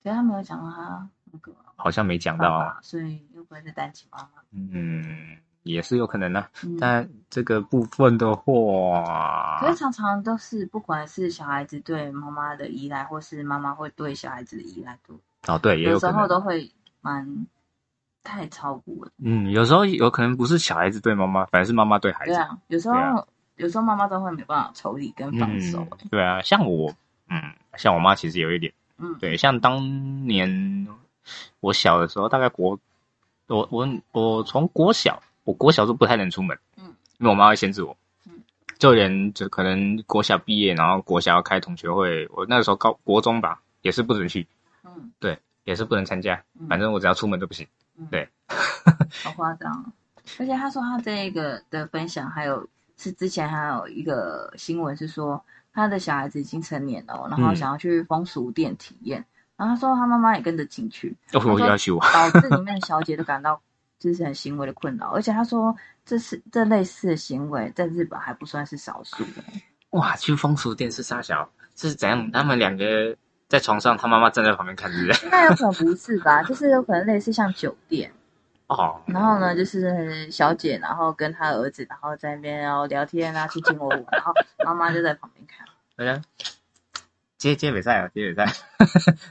[0.02, 4.28] 所以他没有讲到他那个好像没讲到所以又不会是单亲妈妈。
[4.50, 16.06] 嗯，也是有可能的、嗯，但这个部分的话可，是常常都是不管是小孩子对妈妈的依赖，或是妈妈会对小孩子的依赖度，哦，对，也有时。
[16.10, 16.70] 候都会
[17.00, 17.46] 蛮
[18.22, 19.12] 太超过了。
[19.18, 22.32] 嗯，有时候有可能不是小孩子对妈妈，反而是妈妈对孩子。
[22.32, 26.08] 对啊，有时候、啊有时候妈妈都会没办法抽离跟放手、嗯。
[26.10, 26.94] 对啊，像我，
[27.28, 27.38] 嗯，
[27.76, 30.88] 像我妈其实有一点，嗯，对，像当年
[31.60, 32.78] 我小的时候，大概国，
[33.48, 36.84] 我我我从国小，我国小就不太能出门，嗯，
[37.18, 38.32] 因为我妈会限制我，嗯，
[38.78, 44.46] 就连就可能国小毕业，然后国小要开同学会，我那个时候高国中吧，也是不准去，
[44.84, 45.10] 嗯，
[45.64, 46.68] 也是不能参加，嗯。
[46.68, 47.66] 反正我只要出门都不行。
[47.98, 48.06] 嗯。
[48.12, 48.28] 对，
[49.24, 49.92] 好夸张哦。
[50.38, 57.56] 而且他说他这一个的分享，还有是之前还有一个新闻是说，他的小孩子已经成年了，然后嗯。
[57.56, 59.24] 想要去风俗店体验，
[59.56, 63.60] 然后他说他妈妈也跟着进去，哦，我要求我，导致里面的小姐都感到
[64.00, 69.22] 就是很行为的困扰，而且他说这是这类似的行为在日本还不算是少数。
[69.90, 72.30] 哇，去风俗店是傻小，是怎样？
[72.32, 73.16] 他们两个
[73.48, 75.24] 在床上，他妈妈站在旁边看，是不是？
[75.26, 76.42] 应该有可能不是吧？
[76.42, 78.10] 就是有可能类似像酒店，
[78.68, 84.32] 哦，然后呢，就是小姐，然后跟她儿子，然后在那边然后聊天啊，卿卿我我，然后
[84.64, 85.66] 妈妈就在旁边看。
[85.96, 86.22] 对呀
[87.36, 88.46] 接接比赛啊，接比赛。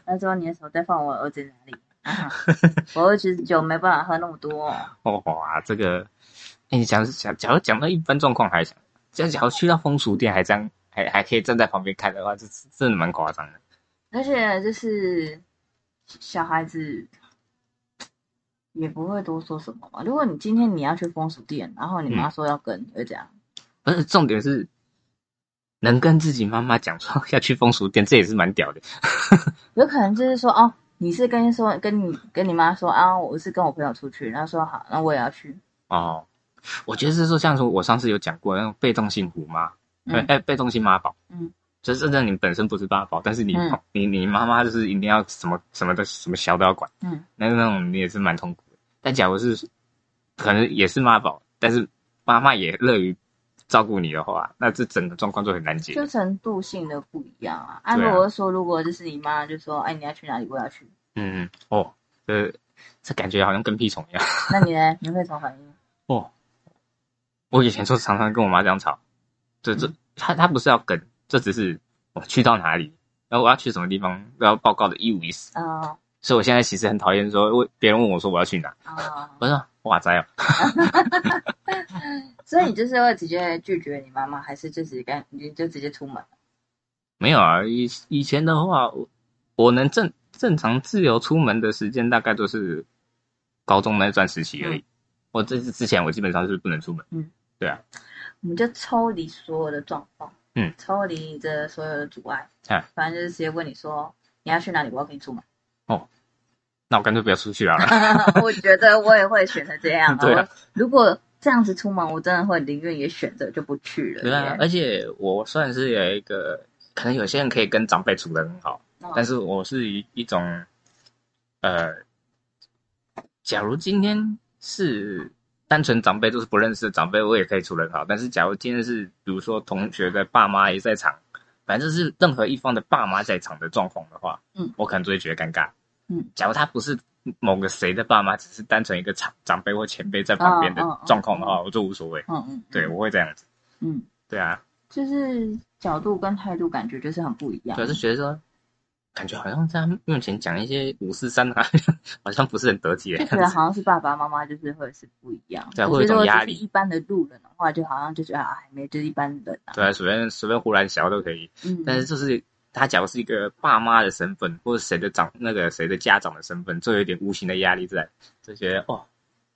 [0.06, 1.76] 他说：“你的手在放我儿子哪里？
[2.10, 2.32] 啊、
[2.95, 4.69] 我儿子酒没办法喝那么多、
[5.04, 6.06] 哦哇，这个，
[6.69, 8.78] 哎，你讲讲，假如讲到一般状况还想，
[9.12, 13.60] 这假如去到风俗店还这样，还还可以站在旁边看的话，这这真的蛮夸张的。
[14.12, 15.39] 而且就是
[16.08, 17.08] 小孩子
[18.74, 20.02] 也不会多说什么嘛。
[20.04, 23.28] 如果你今天你要去风俗店，然后你妈说要跟，你会这样？
[23.84, 24.67] 不是重点是，
[25.80, 28.82] 能跟自己妈妈讲说要去风俗店，这也是蛮屌的。
[29.76, 35.58] 有可能就是说，哦，你是跟说跟你跟你妈说啊，我是跟我朋友出去，然后说好，那我也要去。
[35.88, 36.26] 哦，
[36.86, 39.72] 我觉得是说，像说我上次有讲过那种被动性虎妈，
[40.28, 41.50] 哎、被动性妈宝，嗯，
[41.82, 48.78] 就是真的你本身不是妈宝，但是你、嗯你你妈妈就是一定要什么什么的什么小都要管，嗯，那那种你也是蛮痛苦的。
[49.02, 49.58] 但假如是
[50.36, 51.88] 可能也是妈宝，但是
[52.26, 53.16] 妈妈也乐于
[53.70, 55.94] 照顾你的话，那这整个状况就很难解。
[55.94, 57.80] 就程度性的不一样啊。
[57.84, 61.94] 啊，对啊如果说如果就是你妈就说，哎，你要去哪里，我要去，嗯，哦，
[62.28, 62.54] 这
[63.02, 64.22] 这感觉好像跟屁虫一样。
[64.52, 64.98] 那你呢？
[65.00, 65.74] 你会什么反应？
[66.08, 66.30] 哦，
[67.50, 69.00] 我以前就常常跟我妈这样吵，
[69.62, 71.80] 这这她她不是要跟，这只是
[72.14, 72.92] 我去到哪里，
[73.30, 75.56] 然后我要去什么地方，都要报告的一五一十。
[75.58, 80.26] 啊所以我现在其实很讨厌说问别人问我说我要去哪，啊，我说哇塞哦，
[82.50, 86.24] 所以你就是会直接拒绝你妈妈，还是就直接干，你就直接出门？
[87.20, 89.08] 没有啊，以以前的话，我
[89.56, 92.84] 我能正正常自由出门的时间大概都是
[93.66, 94.84] 高中那段时期而已。
[95.30, 97.06] 我这次之前我基本上是不能出门。
[97.12, 97.80] 嗯，对啊，
[98.42, 105.44] 我们就抽离所有的状况，嗯，抽离这所有的阻碍，哎反正就是直接问你说你要去哪里，我要跟你出门。
[105.86, 106.08] 哦
[106.88, 107.78] 那我干脆不要出去啊。
[108.42, 114.21] 我觉得我也会选择这样、 对啊如果这样子出门，我真的会宁愿也选择就不去了耶。
[114.23, 116.60] 对啊，而且我算是有一个，
[116.93, 120.63] 可能有些人可以跟长辈处得很好，嗯但是我是一一种，
[121.62, 121.95] 呃，
[123.43, 125.32] 假如今天是
[125.67, 128.04] 单纯长辈都是不认识的长辈，我也可以处得很好。
[128.04, 131.17] 但是假如今天是比如说同学的爸妈也在场，
[131.65, 135.69] 反正就是任何一方的爸妈在场的状况的话，嗯，我可能就会觉得尴尬。
[136.10, 136.97] 嗯，假如他不是
[137.39, 142.24] 某个谁的爸妈，只是单纯一个长长辈或前辈在旁边的状况的话，我就无所谓。
[142.28, 143.46] 嗯嗯，对，我会这样子。
[143.80, 147.76] 嗯，对啊，就是角度跟态度感觉就是很不一样。
[147.76, 148.39] 主要是觉得说，
[149.13, 151.65] 感觉好像在他面前讲一些五四三啊，
[152.24, 153.48] 好像不是很得体的就觉得。
[153.50, 155.68] 好像是爸爸妈妈，就是会是不一样。
[155.76, 159.74] 对会有一种压力一般的路人的话，就好像就觉得啊，没就是一般人啊。
[159.74, 161.50] 对啊，随便随便胡乱小都可以。
[161.65, 168.08] 嗯，但是就是他假如是一个爸妈的身份，或者谁的长那个谁的家长的身份，就有点无形的压力在，
[168.42, 169.06] 就觉得哦，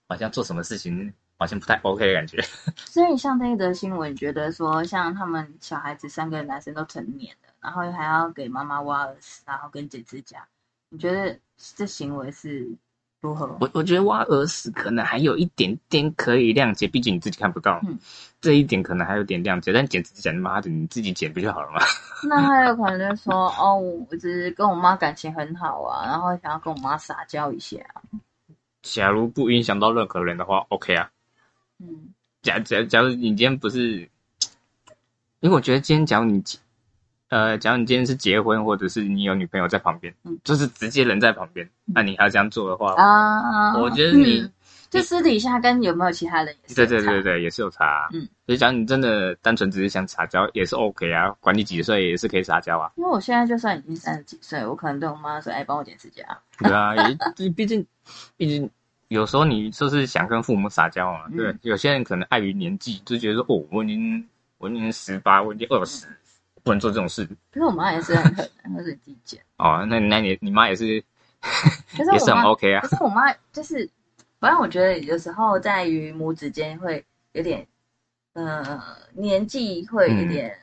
[0.08, 2.42] 好像做什么事情好像不太 OK 的感觉。
[2.76, 10.48] 所以像这一则新闻，觉得说像他们小孩子三个男生都成年了，然后还要给妈妈挖耳屎，然后跟剪指甲，
[10.90, 11.40] 你觉得
[11.76, 12.68] 这行为是
[13.24, 13.58] 如何？
[13.62, 17.98] 我我觉得挖耳屎可能还有一点点可以谅解，毕竟你自己看不到，嗯
[18.42, 19.72] 这一点可能还有点谅解。
[19.72, 21.80] 但剪指甲，你妈的你自己剪不就好了吗？
[22.28, 23.78] 那还有可能就是说，哦，
[24.10, 27.78] 我只是跟我妈感情很好啊，然后想要跟我妈撒娇一下，
[28.82, 31.10] 假如不影响到任何人的话，OK 啊。
[31.80, 34.00] 嗯假假假如你今天不是，
[35.40, 36.44] 因为我觉得今天假如你
[37.34, 44.52] 呃，假如你今天是结婚，或者是你有女朋友在旁边，嗯就是直接人在旁边，那你还要这样做的话，啊，我觉得你嗯
[44.92, 48.10] 就私底下跟有没有其他人也是对对对对，也是有差、啊。
[48.14, 52.92] 嗯，所以假如你真的单纯只是想撒娇，也是 OK 啊，管你几岁也是可以撒娇啊。
[52.98, 56.24] 因为我现在就算已经三十几岁，我可能对我妈说：“哎，帮我剪指甲。
[56.60, 57.84] 对啊，也毕竟
[58.38, 58.70] 毕竟
[59.08, 61.22] 有时候你就是想跟父母撒娇嘛。
[61.32, 64.24] 嗯对，有些人可能碍于年纪，就觉得说哦，我已经
[64.60, 66.06] 我已经十八，我已经二十，
[66.64, 69.40] 不能做这种事。”可是我妈也是很狠，她是自己剪。
[69.58, 71.04] 哦，那那你你妈也是
[71.96, 72.96] 可是 也是很，OK 啊可。
[72.96, 73.90] 是我妈就是，
[74.40, 77.66] 反正我觉得有时候在于母子间会有点，
[78.34, 78.82] 呃，
[79.14, 80.58] 年纪会有点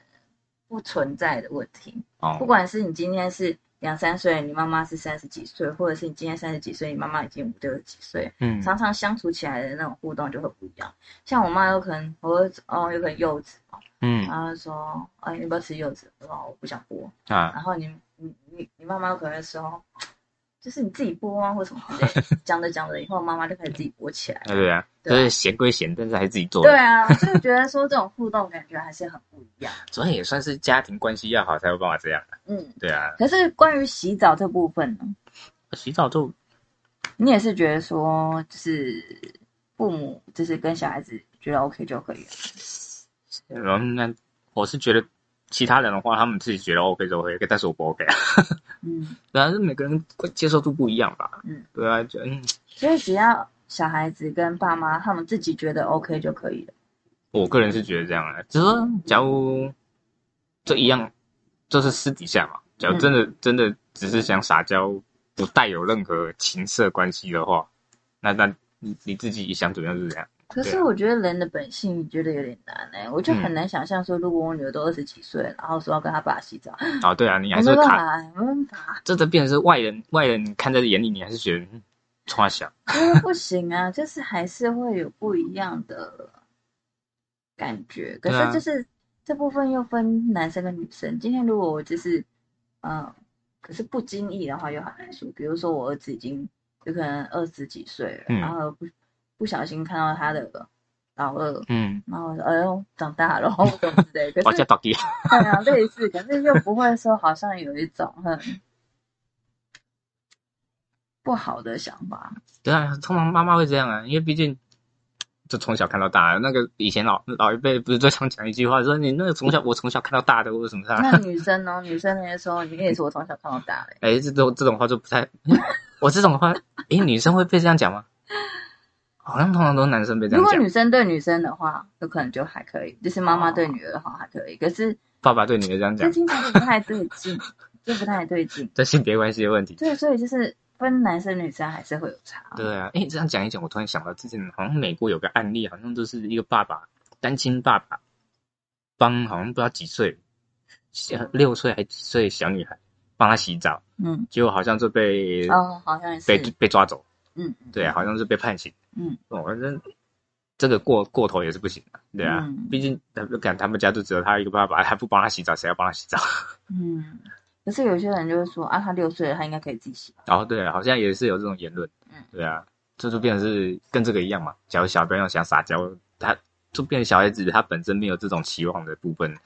[0.69, 2.03] 不存在的问题。
[2.19, 10.93] 哦不，管是你今天是两三岁，你妈妈是三十几岁，或者是你今天三十几岁，你妈妈已经五六十几岁，嗯常常相处起来的那种互动就会不一样。
[11.25, 16.11] 像我妈有可能，我会哦，有可能幼稚哦，嗯然后说，哎，你要不要吃柚子？
[16.21, 17.05] 我说哦我不想剥。
[17.27, 19.83] 啊，然后你你你你妈妈可能会说，
[20.61, 22.37] 就是你自己剥啊，或什么之类的。
[22.45, 24.41] 讲着讲着以后，妈妈就开始自己剥起来。
[24.47, 26.63] 对啊，就是咸归咸，但是还是自己做。
[26.63, 29.73] 对，啊，就是觉得说这种互动感觉还是很不一样。
[29.91, 32.23] 所以也算是家庭关系要好才有办法这样。
[32.47, 35.05] 嗯，对啊，可是关于洗澡这部分呢，
[35.73, 36.31] 洗澡就
[37.17, 39.03] 你也是觉得说，就是
[39.77, 42.31] 父母就是跟小孩子觉得 OK 就可以了。
[43.59, 44.13] 然后那
[44.55, 45.05] 我是觉得
[45.51, 48.15] 其他人的话，他们自己觉得 OK 就 OK，但是我不 OK 啊。
[48.83, 51.41] 嗯， 对啊，是每个人接受度不一样吧。
[51.45, 56.75] 嗯，对啊，就嗯，所以只要小孩子跟爸妈他们自己觉得 OK 就可以了。
[57.33, 59.73] 我个人是觉得这样的，只是说，假如
[60.65, 61.11] 这一样，
[61.69, 62.59] 就是私底下嘛。
[62.79, 64.91] 假如真的、真的只是想撒娇，
[65.35, 67.69] 不带有任何情色关系的话，
[68.21, 68.47] 那那
[68.79, 70.27] 你你自己想怎么样就怎样。
[70.51, 81.83] 可是我觉得人的本性觉得有点难哎、我就很难想象说，如果我女儿都二十几岁，然后说要跟她爸洗澡，哦，对啊，你我还是会卡，没办法，没法，这的变成是外人，外人看在眼里，你还是觉得嗯
[82.27, 82.71] 冲他小。
[82.95, 86.29] 因为不行啊，就是还是会有不一样的
[87.57, 88.19] 感觉。
[88.21, 88.85] 可是就是
[89.25, 91.19] 这部分又分男生跟女生。
[91.19, 92.25] 今天如果我就是，
[92.81, 93.13] 嗯，
[93.61, 95.31] 可是不经意的话又很难说。
[95.37, 96.49] 比如说我儿子已经
[96.85, 98.87] 有可能二十几岁了，嗯然后不
[99.41, 100.51] 不小心看到他的
[101.17, 104.31] 老二，嗯，然后我说哎呦长大了， 或者之类。
[104.33, 104.95] 可是我叫 Doggy，
[105.31, 108.39] 对啊，类似，可是又不会说好像有一种很
[111.23, 112.35] 不好的想法。
[112.63, 114.59] 对啊，通常妈妈会这样啊，因为毕竟
[115.49, 116.39] 就从小看到大。
[116.43, 120.97] 那个以前老老一辈不是最常讲一句话，说你那个从小我从小看到大的，或者什么啥。
[120.97, 121.81] 那女生呢？
[121.81, 123.97] 女生那些说，你也是我从小看到大的。
[124.01, 125.27] 哎，这种这种话就不太，
[125.99, 126.53] 我这种话，
[126.91, 128.05] 哎，女生会被这样讲吗？
[129.31, 134.57] 好像通常都是男生被这样讲如果女，生对女生的话，有可能就还可以；就是妈妈对女儿的话还可以。
[134.57, 137.39] 可是爸爸对女儿这样讲，这听起来就不太对劲，
[137.85, 138.69] 就不太对劲。
[138.75, 139.75] 这性 别关系的问题。
[139.75, 142.43] 对，所以就是分男生女生还是会有差。
[142.57, 146.83] 对啊，哎，这样讲一讲，我突然想到之前好像美国有个案例，好像就是一个爸爸
[147.21, 148.01] 单亲爸爸
[148.99, 150.19] 帮好像不知道几岁，
[150.93, 152.79] 小六岁还几岁小女孩
[153.17, 156.27] 帮他洗澡，嗯，结果好像就被、哦，好像是。
[156.27, 158.73] 被被抓走，嗯，对啊，好像是被判刑。
[158.97, 159.81] 嗯，哦，反正
[160.59, 166.19] 这个过过头也是不行的，对啊，嗯毕竟他感他们家就只有他一个爸爸，还不帮他洗澡，谁要帮他洗澡？
[166.69, 167.19] 嗯。
[167.63, 170.15] 可是有些人就会说啊，他六岁了，他应该可以自己洗。
[170.27, 172.65] 哦，对啊，好像也是有这种言论，嗯对啊，
[172.97, 174.55] 这就变成是跟这个一样嘛。
[174.67, 175.89] 假如小朋友想撒娇，
[176.19, 176.35] 他
[176.73, 179.37] 就变成小孩子，他本身没有这种期望的部分，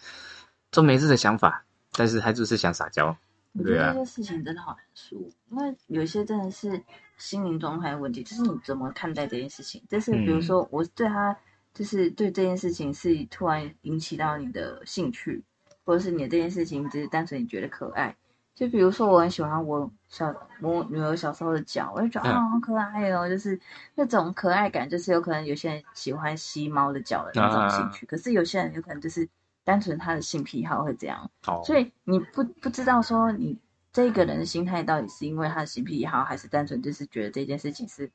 [0.71, 3.15] 就没这个想法，但是他就是想撒娇，
[3.53, 5.19] 我觉得这些事情真的好难说，
[5.51, 6.81] 因为有些真的是
[7.17, 9.83] 心灵状态的问题，就是你怎么看待这件事情。
[9.89, 11.37] 就是比如嗯说，我对他
[11.73, 15.43] 就是对这件事情是突然引起到你的兴趣，
[15.85, 18.15] 或者是你的这件事情只是单纯你觉得可爱。
[18.55, 23.59] 就比如说，我很喜欢我小我女儿小时候的脚，我就觉得嗯啊、好可爱哦，就是
[23.97, 29.29] 那种可爱感，就是有可能有些人喜欢吸猫的脚的那种兴趣，可是有些人有可能就是
[29.65, 31.29] 单纯他的性癖好会这样。
[31.49, 33.59] 哦，所以你不不知道说你
[33.95, 38.11] 这个人的心态到底是因为他的性癖好，还是单纯就是觉得这件事情是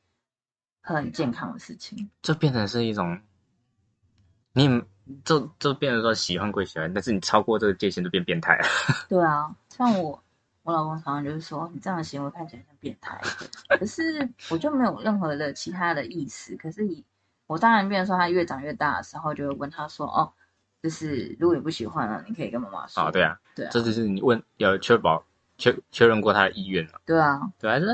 [0.82, 2.10] 很健康的事情。
[2.22, 3.22] 就变成是一种，
[4.52, 4.84] 你
[5.24, 8.66] 就就变成说喜欢归喜欢，但是你超过这个界限就变变态了。
[9.08, 10.22] 对啊，像我
[10.64, 13.18] 我老公常常就是说你这样的行为看起来像变态，
[13.80, 16.58] 可是我就没有任何的其他的意思。
[16.58, 17.02] 可是以
[17.48, 20.34] 我当然变成说他越长越大的时候，就会问他说哦。
[20.82, 23.04] 就是如果你不喜欢了，你可以跟妈妈说。
[23.04, 25.22] 哦，对啊，对啊，这就是你问要确保
[25.60, 27.02] 确确认过他的意愿了。
[27.06, 27.94] 对啊，对啊，那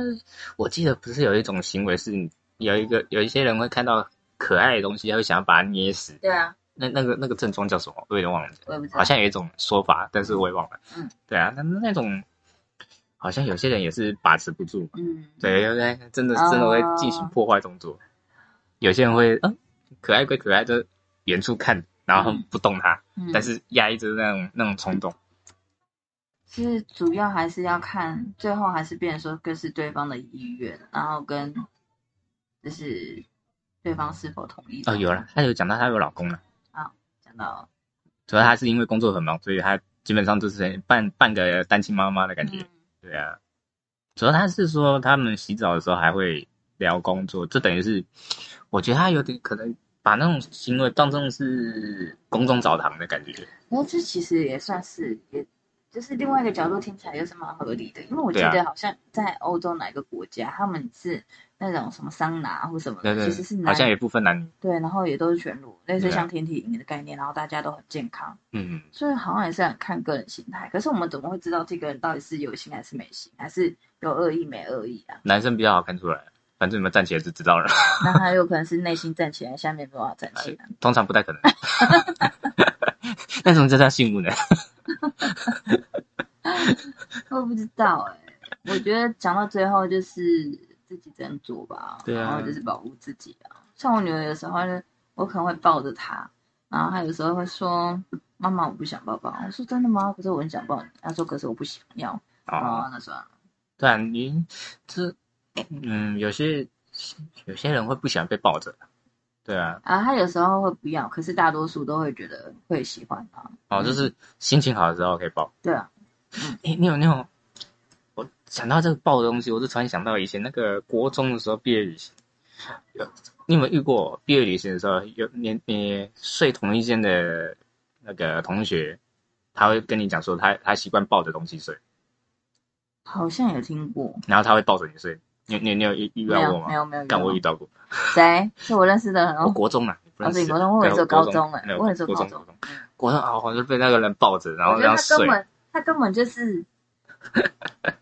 [0.55, 2.13] 我记得不是有一种行为是
[2.57, 6.13] 有一个有一些人会看到可爱的东西，他会想要把它捏死。
[6.21, 8.05] 对啊，那那个那个症状叫什么？
[8.07, 8.97] 我有点忘了，我也不知道。
[8.99, 10.79] 好像有一种说法，但是我也忘了。
[10.95, 12.23] 嗯，对啊，那那种
[13.17, 17.97] 好像有些人也是把持不住，嗯，对对对，真的真的会进行破坏动作。
[18.79, 19.57] 有些人会嗯，
[20.01, 20.83] 可爱归可爱，就
[21.23, 25.11] 远处看，然后不动它，嗯但是压抑着那种那种冲动。
[26.55, 31.53] 其实主要还是要看，最后还是变成说，更是对方的意愿，然后跟
[32.63, 33.25] 就是
[33.83, 34.81] 对方是否同意。
[34.85, 36.39] 哦，有了，她有讲到她有老公了，
[36.71, 36.89] 啊
[37.19, 37.67] 讲到
[38.25, 42.61] 主要她是因为工作很忙，所以她基本上就是半半个单亲妈妈的感觉。
[42.61, 42.65] 嗯
[43.01, 43.37] 对啊，
[44.15, 46.47] 主要他是说他们洗澡的时候还会
[46.77, 48.03] 聊工作，就等于是，
[48.69, 53.31] 我觉得他有点可能把那种行为当成是公众澡堂的感觉。
[53.69, 55.45] 然后这其实也算是，也
[55.95, 61.23] 就是另外一个角度听起来又是蛮合理的，因为我记得好像在欧洲哪个国家，他们是
[61.57, 64.45] 那种什么桑拿或什么的，对对，其实是男好像也不分男女。
[64.59, 70.67] 对，然后也都是全裸，类似像天体营的概念，然后大家都很健康，嗯，所以好像也是很看个人心态。
[70.69, 75.15] 可是我们怎么会知道这个人到底是有心还是没心，还是有恶意没恶意啊？
[75.23, 76.21] 男生比较好看出来，
[76.59, 77.67] 反正你们站起来就知道了。
[78.03, 80.67] 那他有可能是内心站起来，下面没办法站起来。
[80.81, 81.41] 通常不太可能。
[83.45, 84.33] 那怎么叫他性无能。
[87.29, 88.17] 我不知道哎、
[88.69, 90.21] 我觉得讲到最后就是
[90.87, 93.61] 自己真做吧，对啊然后就是保护自己啊。
[93.75, 94.81] 像我女儿有时候就
[95.15, 96.29] 我可能会抱着她，
[96.69, 98.01] 然后她有时候会说
[98.37, 100.13] ：“妈妈，我不想抱抱。”我说：“真的吗？
[100.13, 102.11] 可是我很想抱你。”她说：“可是我不想要。”
[102.47, 103.27] 哦，哦，那算了。
[103.77, 104.45] 对啊，你
[104.87, 105.13] 这
[105.69, 106.67] 嗯，有些
[107.45, 108.75] 有些人会不喜欢被抱着。
[109.45, 113.43] 对啊，啊，他有时候会不要，可是大多数都会觉得会喜欢他。
[113.69, 115.53] 哦，就是心情好的时候可以抱。
[115.61, 115.87] 对啊，
[116.63, 117.27] 诶，你有那种，
[118.15, 122.11] 我想到这个抱的东西，我就突然想到以前那个国中的时候毕业旅行，
[122.93, 123.07] 有
[123.45, 127.55] 你有没有遇过毕业旅行的时候，有你你睡同一间的
[128.01, 128.97] 那个同学，
[129.53, 131.77] 他会跟你讲说他他习惯抱着东西睡，
[133.03, 136.67] 好像有听过，然后他会抱着你睡，你你你有遇遇到过吗？
[136.67, 137.05] 没有没有。
[137.07, 137.67] 但我遇到过，
[138.13, 138.49] 谁？
[138.57, 139.51] 是我认识的人我哦。
[139.51, 142.45] 国中啊，你不认识哦是国中我以为是高中哎我以为是国中，高中
[142.97, 146.65] 国中，啊，我就被那个人抱着，然后这样睡，他根本他根本就是，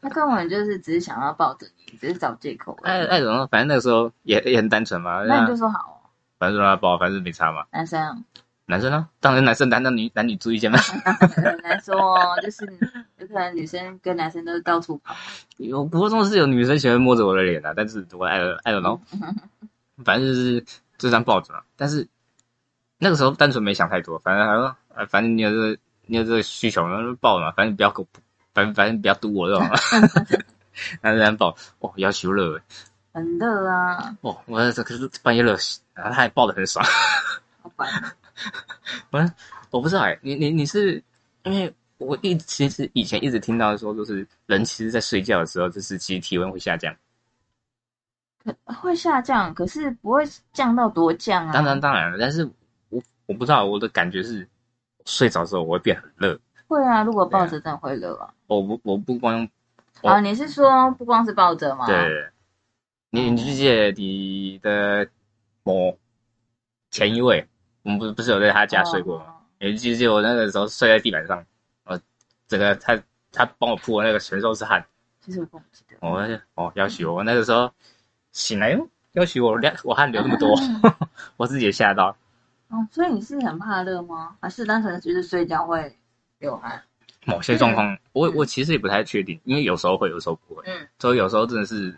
[0.01, 2.77] 他根本就是只是想要抱着你，只是找借口。
[2.83, 3.47] 哎哎，怎么？
[3.47, 7.65] 反正那个时候也也很单纯嘛，那你就说好哦，反正让他抱，反正没差嘛。
[7.71, 8.23] 男生，
[8.65, 9.09] 男生呢？
[9.19, 10.77] 当然男生男男女男女住一间嘛。
[10.77, 12.65] 很难说哦，就是
[13.17, 15.13] 有可能女生跟男生都是到处跑。
[15.57, 18.97] 有国中是有女生喜欢摸着我的脸啊，但是我爱了爱了喏，
[20.05, 20.61] 反正就是
[20.97, 21.61] 就这样抱着嘛。
[21.75, 22.07] 但是
[22.97, 24.75] 那个时候单纯没想太多，反正还说，
[25.09, 28.07] 反正你有这个你有这个需求，那就抱嘛，反正不要给我，
[28.53, 29.67] 反正反正不要堵我这种。
[31.01, 32.61] 然后这样抱，哦，要求热，
[33.13, 36.83] 很热啊，哦，我这可是半夜热醒，然后他还抱的很爽。
[37.61, 38.15] 好烦。
[39.11, 39.31] 我
[39.71, 41.01] 我不知道哎、你你你是
[41.43, 46.95] 因为我一其实以前一直听到说，就是人其实在睡觉的时候，就是其实体温会下降。
[48.43, 51.53] 可会下降，可是不会降到多降啊。
[51.53, 52.43] 当然当然了，但是
[52.89, 54.45] 我我不知道我的感觉是，
[55.05, 56.37] 睡着之后我会变很热。
[56.67, 58.33] 会啊，如果抱着真的会热啊。
[58.47, 59.47] 我不我不光
[60.01, 61.85] 我啊，你是说不光是抱着吗？
[61.85, 62.29] 对，
[63.11, 65.07] 你你记不记得你的
[65.63, 65.97] 某
[66.91, 67.47] 前一位，
[67.83, 69.25] 我们不是不是有在他家睡过吗？
[69.27, 71.41] 哦你记得我那个时候睡在地板上，
[71.85, 71.97] 我
[72.49, 74.85] 整个他他帮我铺的那个全都是汗。
[75.21, 75.95] 其实我不记得。
[76.01, 77.71] 我就哦，要许我那个时候
[78.33, 80.53] 醒来哟，要许我两我汗流那么多，
[81.37, 82.13] 我自己也吓到。
[82.67, 84.35] 哦，所以你是很怕热吗？
[84.41, 85.95] 还是单纯就是睡觉会
[86.39, 86.83] 流汗？
[87.25, 90.63] 某些状况，我我其实也不太确定，因为有时候会，有时候不会。
[90.65, 91.95] 嗯，所以有时候真的是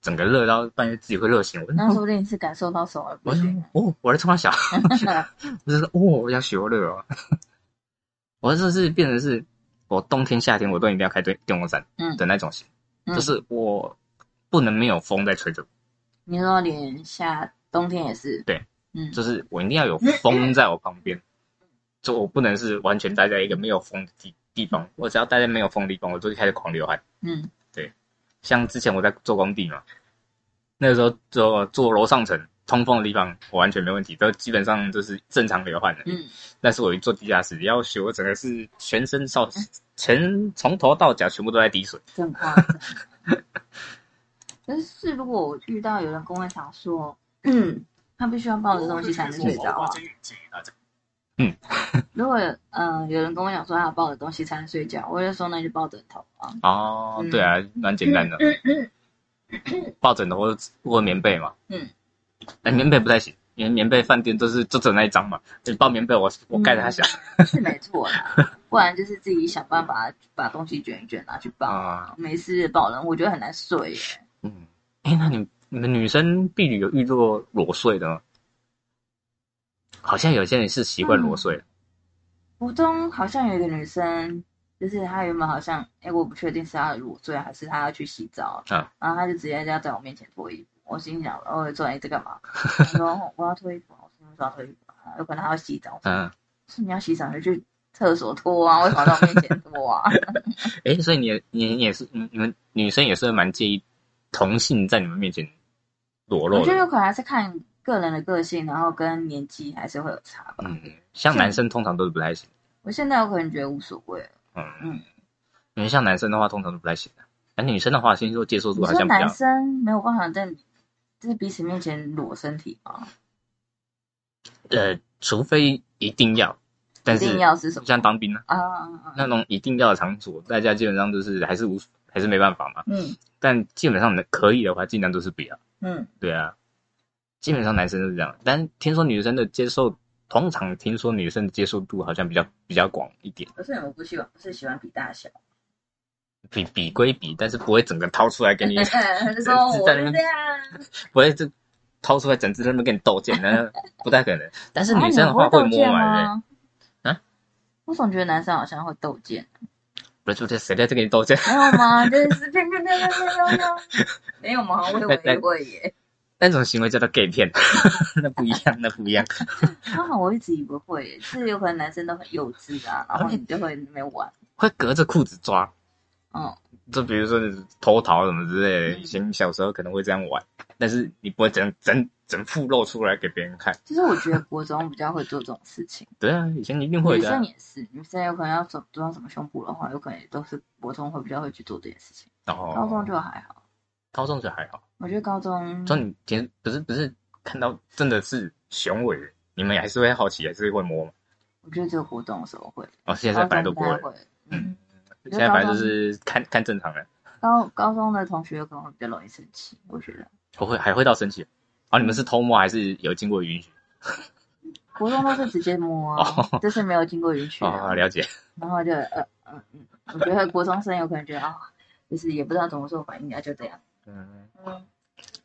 [0.00, 1.60] 整个热到半夜自己会热醒。
[1.66, 3.44] 我那说不定是感受到手而不我说。
[3.72, 4.50] 哦，我在冲他小，
[5.64, 7.04] 我就说哦，我要学热哦。
[8.40, 9.44] 我这是变成是
[9.88, 12.66] 我冬天夏天我都一定要开电电风扇嗯的那种型，
[13.04, 13.94] 嗯就是我
[14.48, 15.68] 不能没有风在吹着我，
[16.24, 18.42] 你说连夏冬天也是？
[18.46, 21.20] 对，嗯，就是我一定要有风在我旁边，
[22.00, 24.88] 就我不能是完全待在一个没有风的地地方。
[24.96, 27.02] 我只要待在没有风的地方，我就会开始狂流汗。
[27.20, 27.50] 嗯
[28.42, 29.82] 像之前我在做工地嘛，
[30.78, 36.02] 那个时候做做楼上层通风的地方，我完全没问题，都基本上就是正常流汗的。
[36.06, 36.24] 嗯，
[36.60, 39.48] 但是我一做地下室，要修我整个是全身上
[39.96, 42.00] 全从头到脚全部都在滴水。
[42.14, 42.66] 真夸张。
[44.64, 47.84] 但是如果我遇到有人跟我讲说，嗯，
[48.16, 49.88] 他必须要抱着东西才能睡着啊。
[52.12, 52.36] 如果
[52.70, 56.50] 嗯、呃有人跟我讲说他要抱着东西才能睡觉，我就说那就抱枕头啊。
[56.62, 58.36] 哦，嗯对啊，蛮简单的，
[60.00, 61.52] 抱枕头或者或棉被嘛。
[61.68, 61.88] 嗯，
[62.62, 65.40] 哎，棉被不太行，因为棉被饭店都是就只有那一张嘛。
[65.64, 67.06] 你抱棉被我，我盖着它想。
[67.46, 72.14] 是没错啦， 不然就是自己想办法把东西卷一卷拿去抱啊。
[72.16, 73.98] 没事抱人，我觉得很难睡耶。
[74.42, 74.52] 嗯，
[75.02, 78.20] 哎，那你你们女生婢女有遇过裸睡的吗？
[80.02, 81.62] 好像有些人是习惯裸睡。
[82.58, 84.44] 福中好像有一个女生，
[84.78, 90.68] 就是她原本好像，哎，我不确定是她的裸睡还是她要去洗澡，嗯然后她就直接要在我面前脱衣服。
[90.84, 92.38] 我心想，哦，做你在干嘛？
[92.42, 94.94] 她说我要脱衣服，我说为要脱衣服啊？
[95.18, 96.00] 有可能她要洗澡。
[96.02, 96.30] 嗯，
[96.68, 100.10] 是你要洗澡你就去厕所脱啊，为什么在我面前脱啊？
[100.84, 103.82] 哎，所以你你你也是，你你们女生也是蛮介意
[104.32, 105.48] 同性在你们面前
[106.26, 106.60] 裸露的。
[106.60, 110.64] 我觉得有可能还是看个人的个性，然后跟年纪还是会有差吧。
[110.64, 110.80] 嗯，
[111.12, 112.48] 像男生通常都是不太行。
[112.82, 115.00] 我现在有可能觉得无所谓了，嗯嗯
[115.74, 117.22] 因为像男生的话，通常都不太行的。
[117.56, 120.46] 而女生的话，先说接受度好像比较男生没有办法在
[121.20, 123.06] 就是彼此面前裸身体吗？
[124.70, 126.56] 呃，除非一定要，
[127.04, 127.86] 但一是定要是什么？
[127.86, 129.14] 像当兵啊啊啊啊！
[129.16, 131.78] 那种一定要的场所，大家基本上都是还是无
[132.10, 132.82] 还是没办法嘛。
[132.86, 135.58] 嗯但基本上能可以的话，尽量都是不要。
[135.80, 136.54] 嗯，对啊，
[137.40, 139.96] 基本上男生都是这样，但听说女生的接受，
[140.28, 145.28] 通常听说女生的接受度好像比较比较广一点，可是我不喜欢，不是喜欢比大小。
[146.48, 148.74] 比比归比，但是不会整个掏出来给你，
[149.36, 150.12] 就说我这样。
[151.12, 151.46] 不会就
[152.00, 153.70] 掏出来整只在那边跟你斗剑，那
[154.02, 154.50] 不太可能。
[154.72, 156.42] 但是啊女生的话会摸嘛？
[157.02, 157.20] 啊？
[157.84, 159.46] 我总觉得男生好像会斗剑，
[160.24, 161.36] 不是不是，谁在这跟你斗剑？
[161.46, 162.08] 没有吗？
[162.08, 162.50] 就是
[164.40, 164.90] 没有吗？
[164.92, 165.94] 我以为会耶。
[166.40, 167.50] 那种行为叫做 gay 片，
[168.22, 169.24] 那不一样， 那不一样。
[169.92, 174.32] 啊，我一直以为会耶，是有可能男生都很幼稚啊， 然后你就会在那边玩。
[174.56, 175.70] 会隔着裤子抓，
[176.32, 176.50] 嗯，
[176.90, 180.42] 就比如说你偷桃什么之类的，嗯以前小时候可能会这样玩，
[180.78, 183.74] 但是你不会整整整副露出来给别人看。
[183.84, 193.56] 其实我觉得国中比较会做这种事情，对啊，以前一定会女的啊、生也是，女生有可能要做做到什么胸部的话，有可能也都是国中会比较会去做这件事情，哦，高中就还好。
[194.12, 194.82] 高中就还好。
[194.98, 199.18] 我觉得高中就你天不是不是看到真的是雄伟，
[199.54, 201.12] 你们还是会好奇，还是会摸吗？
[201.62, 203.88] 我觉得只有活动的时候会，哦，现在本来都不会
[205.30, 207.06] 现在本来就是看看正常人，
[207.40, 210.26] 高高中的同学有可能会比较容易生气，我觉得。
[210.52, 211.46] 不会还会到生气。
[211.90, 213.70] 哦，你们是偷摸还是有经过允许？
[214.98, 217.94] 国中都是直接摸啊， 哦是没有经过允许哦，的。
[217.94, 218.24] 了解。
[218.54, 221.56] 然后就呃嗯嗯，我觉得国中生有可能觉得啊，
[222.10, 223.78] 就是也不知道怎么做反应啊，就这样。
[224.14, 224.86] 嗯，嗯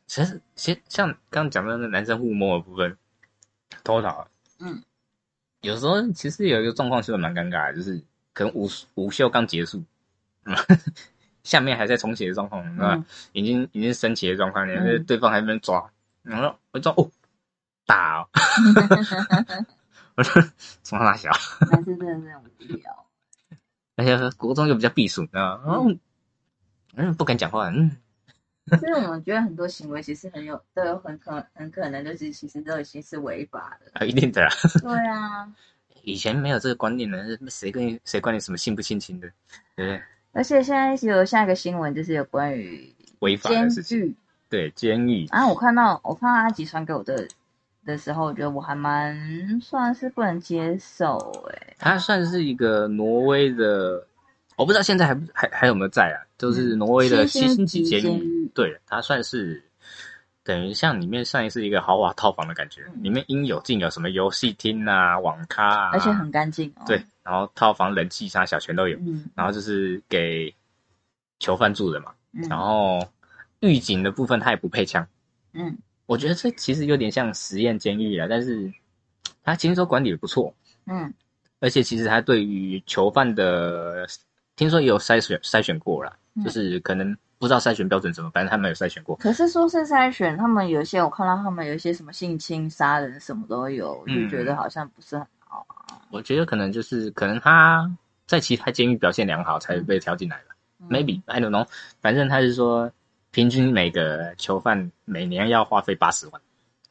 [0.06, 2.96] 其实其实像刚刚讲到那男生互摸的部分，
[3.84, 4.26] 偷桃，
[4.60, 4.82] 嗯，
[5.60, 8.02] 有时候其实有一个状况是蛮尴尬的，就是
[8.32, 9.82] 可能午午休刚结束，
[10.44, 10.54] 嗯，
[11.44, 13.04] 下面还在重启的状况，啊、嗯。
[13.32, 14.74] 已经已经升旗的状况，嗯。
[14.74, 15.90] 嗯、对方还没抓，
[16.22, 17.10] 然后我抓哦，
[17.84, 18.28] 打哦，
[20.16, 20.42] 我说
[20.82, 21.30] 从哪小，
[21.70, 23.06] 男生真的是很无聊。
[23.96, 25.98] 而且国中又比较避暑，啊，嗯
[26.96, 27.96] 嗯，不敢讲话，嗯，
[28.80, 33.90] 所以我们觉得很多行为其实很有都有很可很可能就是其实都已经是违法的。
[33.94, 34.50] 啊，一定的啦，
[34.82, 35.48] 对啊，
[36.02, 39.28] 以前没有这个观念呢，谁跟你谁管你什么性不性侵的，
[39.76, 40.02] 对不对？
[40.32, 44.14] 而且现在有下一个新闻就是有关于违法监的事情，狱。
[44.48, 47.26] 对，监狱，啊，我看到我看到阿吉传给我的
[47.84, 51.16] 的时候，我觉得我还蛮算是不能接受
[51.50, 54.06] 哎、他算是一个挪威的，
[54.56, 56.18] 我不知道现在还还还有没有在啊？
[56.38, 59.62] 就是挪威的七星级级监狱，对，它算是
[60.42, 66.84] 等于像里面算是一个豪华套房的感觉，嗯里面应有尽有，什么游戏厅啊、网咖啊，而且很干净哦。
[66.86, 70.54] 对，，然后套房、人气啥小全都有，嗯然后就是给
[71.38, 73.00] 囚犯住的嘛，嗯，然后
[73.60, 75.06] 狱警的部分他也不配枪。
[75.52, 75.76] 嗯
[76.06, 78.72] 我觉得这其实有点像实验监狱啊，但是
[79.42, 80.54] 他其实说管理的不错，
[80.86, 81.12] 嗯
[81.60, 84.06] 而且其实他对于囚犯的，
[84.56, 89.14] 听说也有筛选筛选过啦，嗯就是可能不知道筛选标准怎么，反正他们有筛选过。
[89.16, 95.66] 可是说是筛选，他们有一些我看到他们有一些什么性侵、杀人什么都有，嗯就觉得好像不是很好。
[96.10, 97.90] 我觉得可能就是可能他
[98.26, 100.44] 在其他监狱表现良好才被调进来的、
[100.80, 101.66] 嗯 m a y b e I don't know，
[102.00, 102.90] 反正他是说
[103.32, 106.40] 平均每个囚犯每年要花费八十万，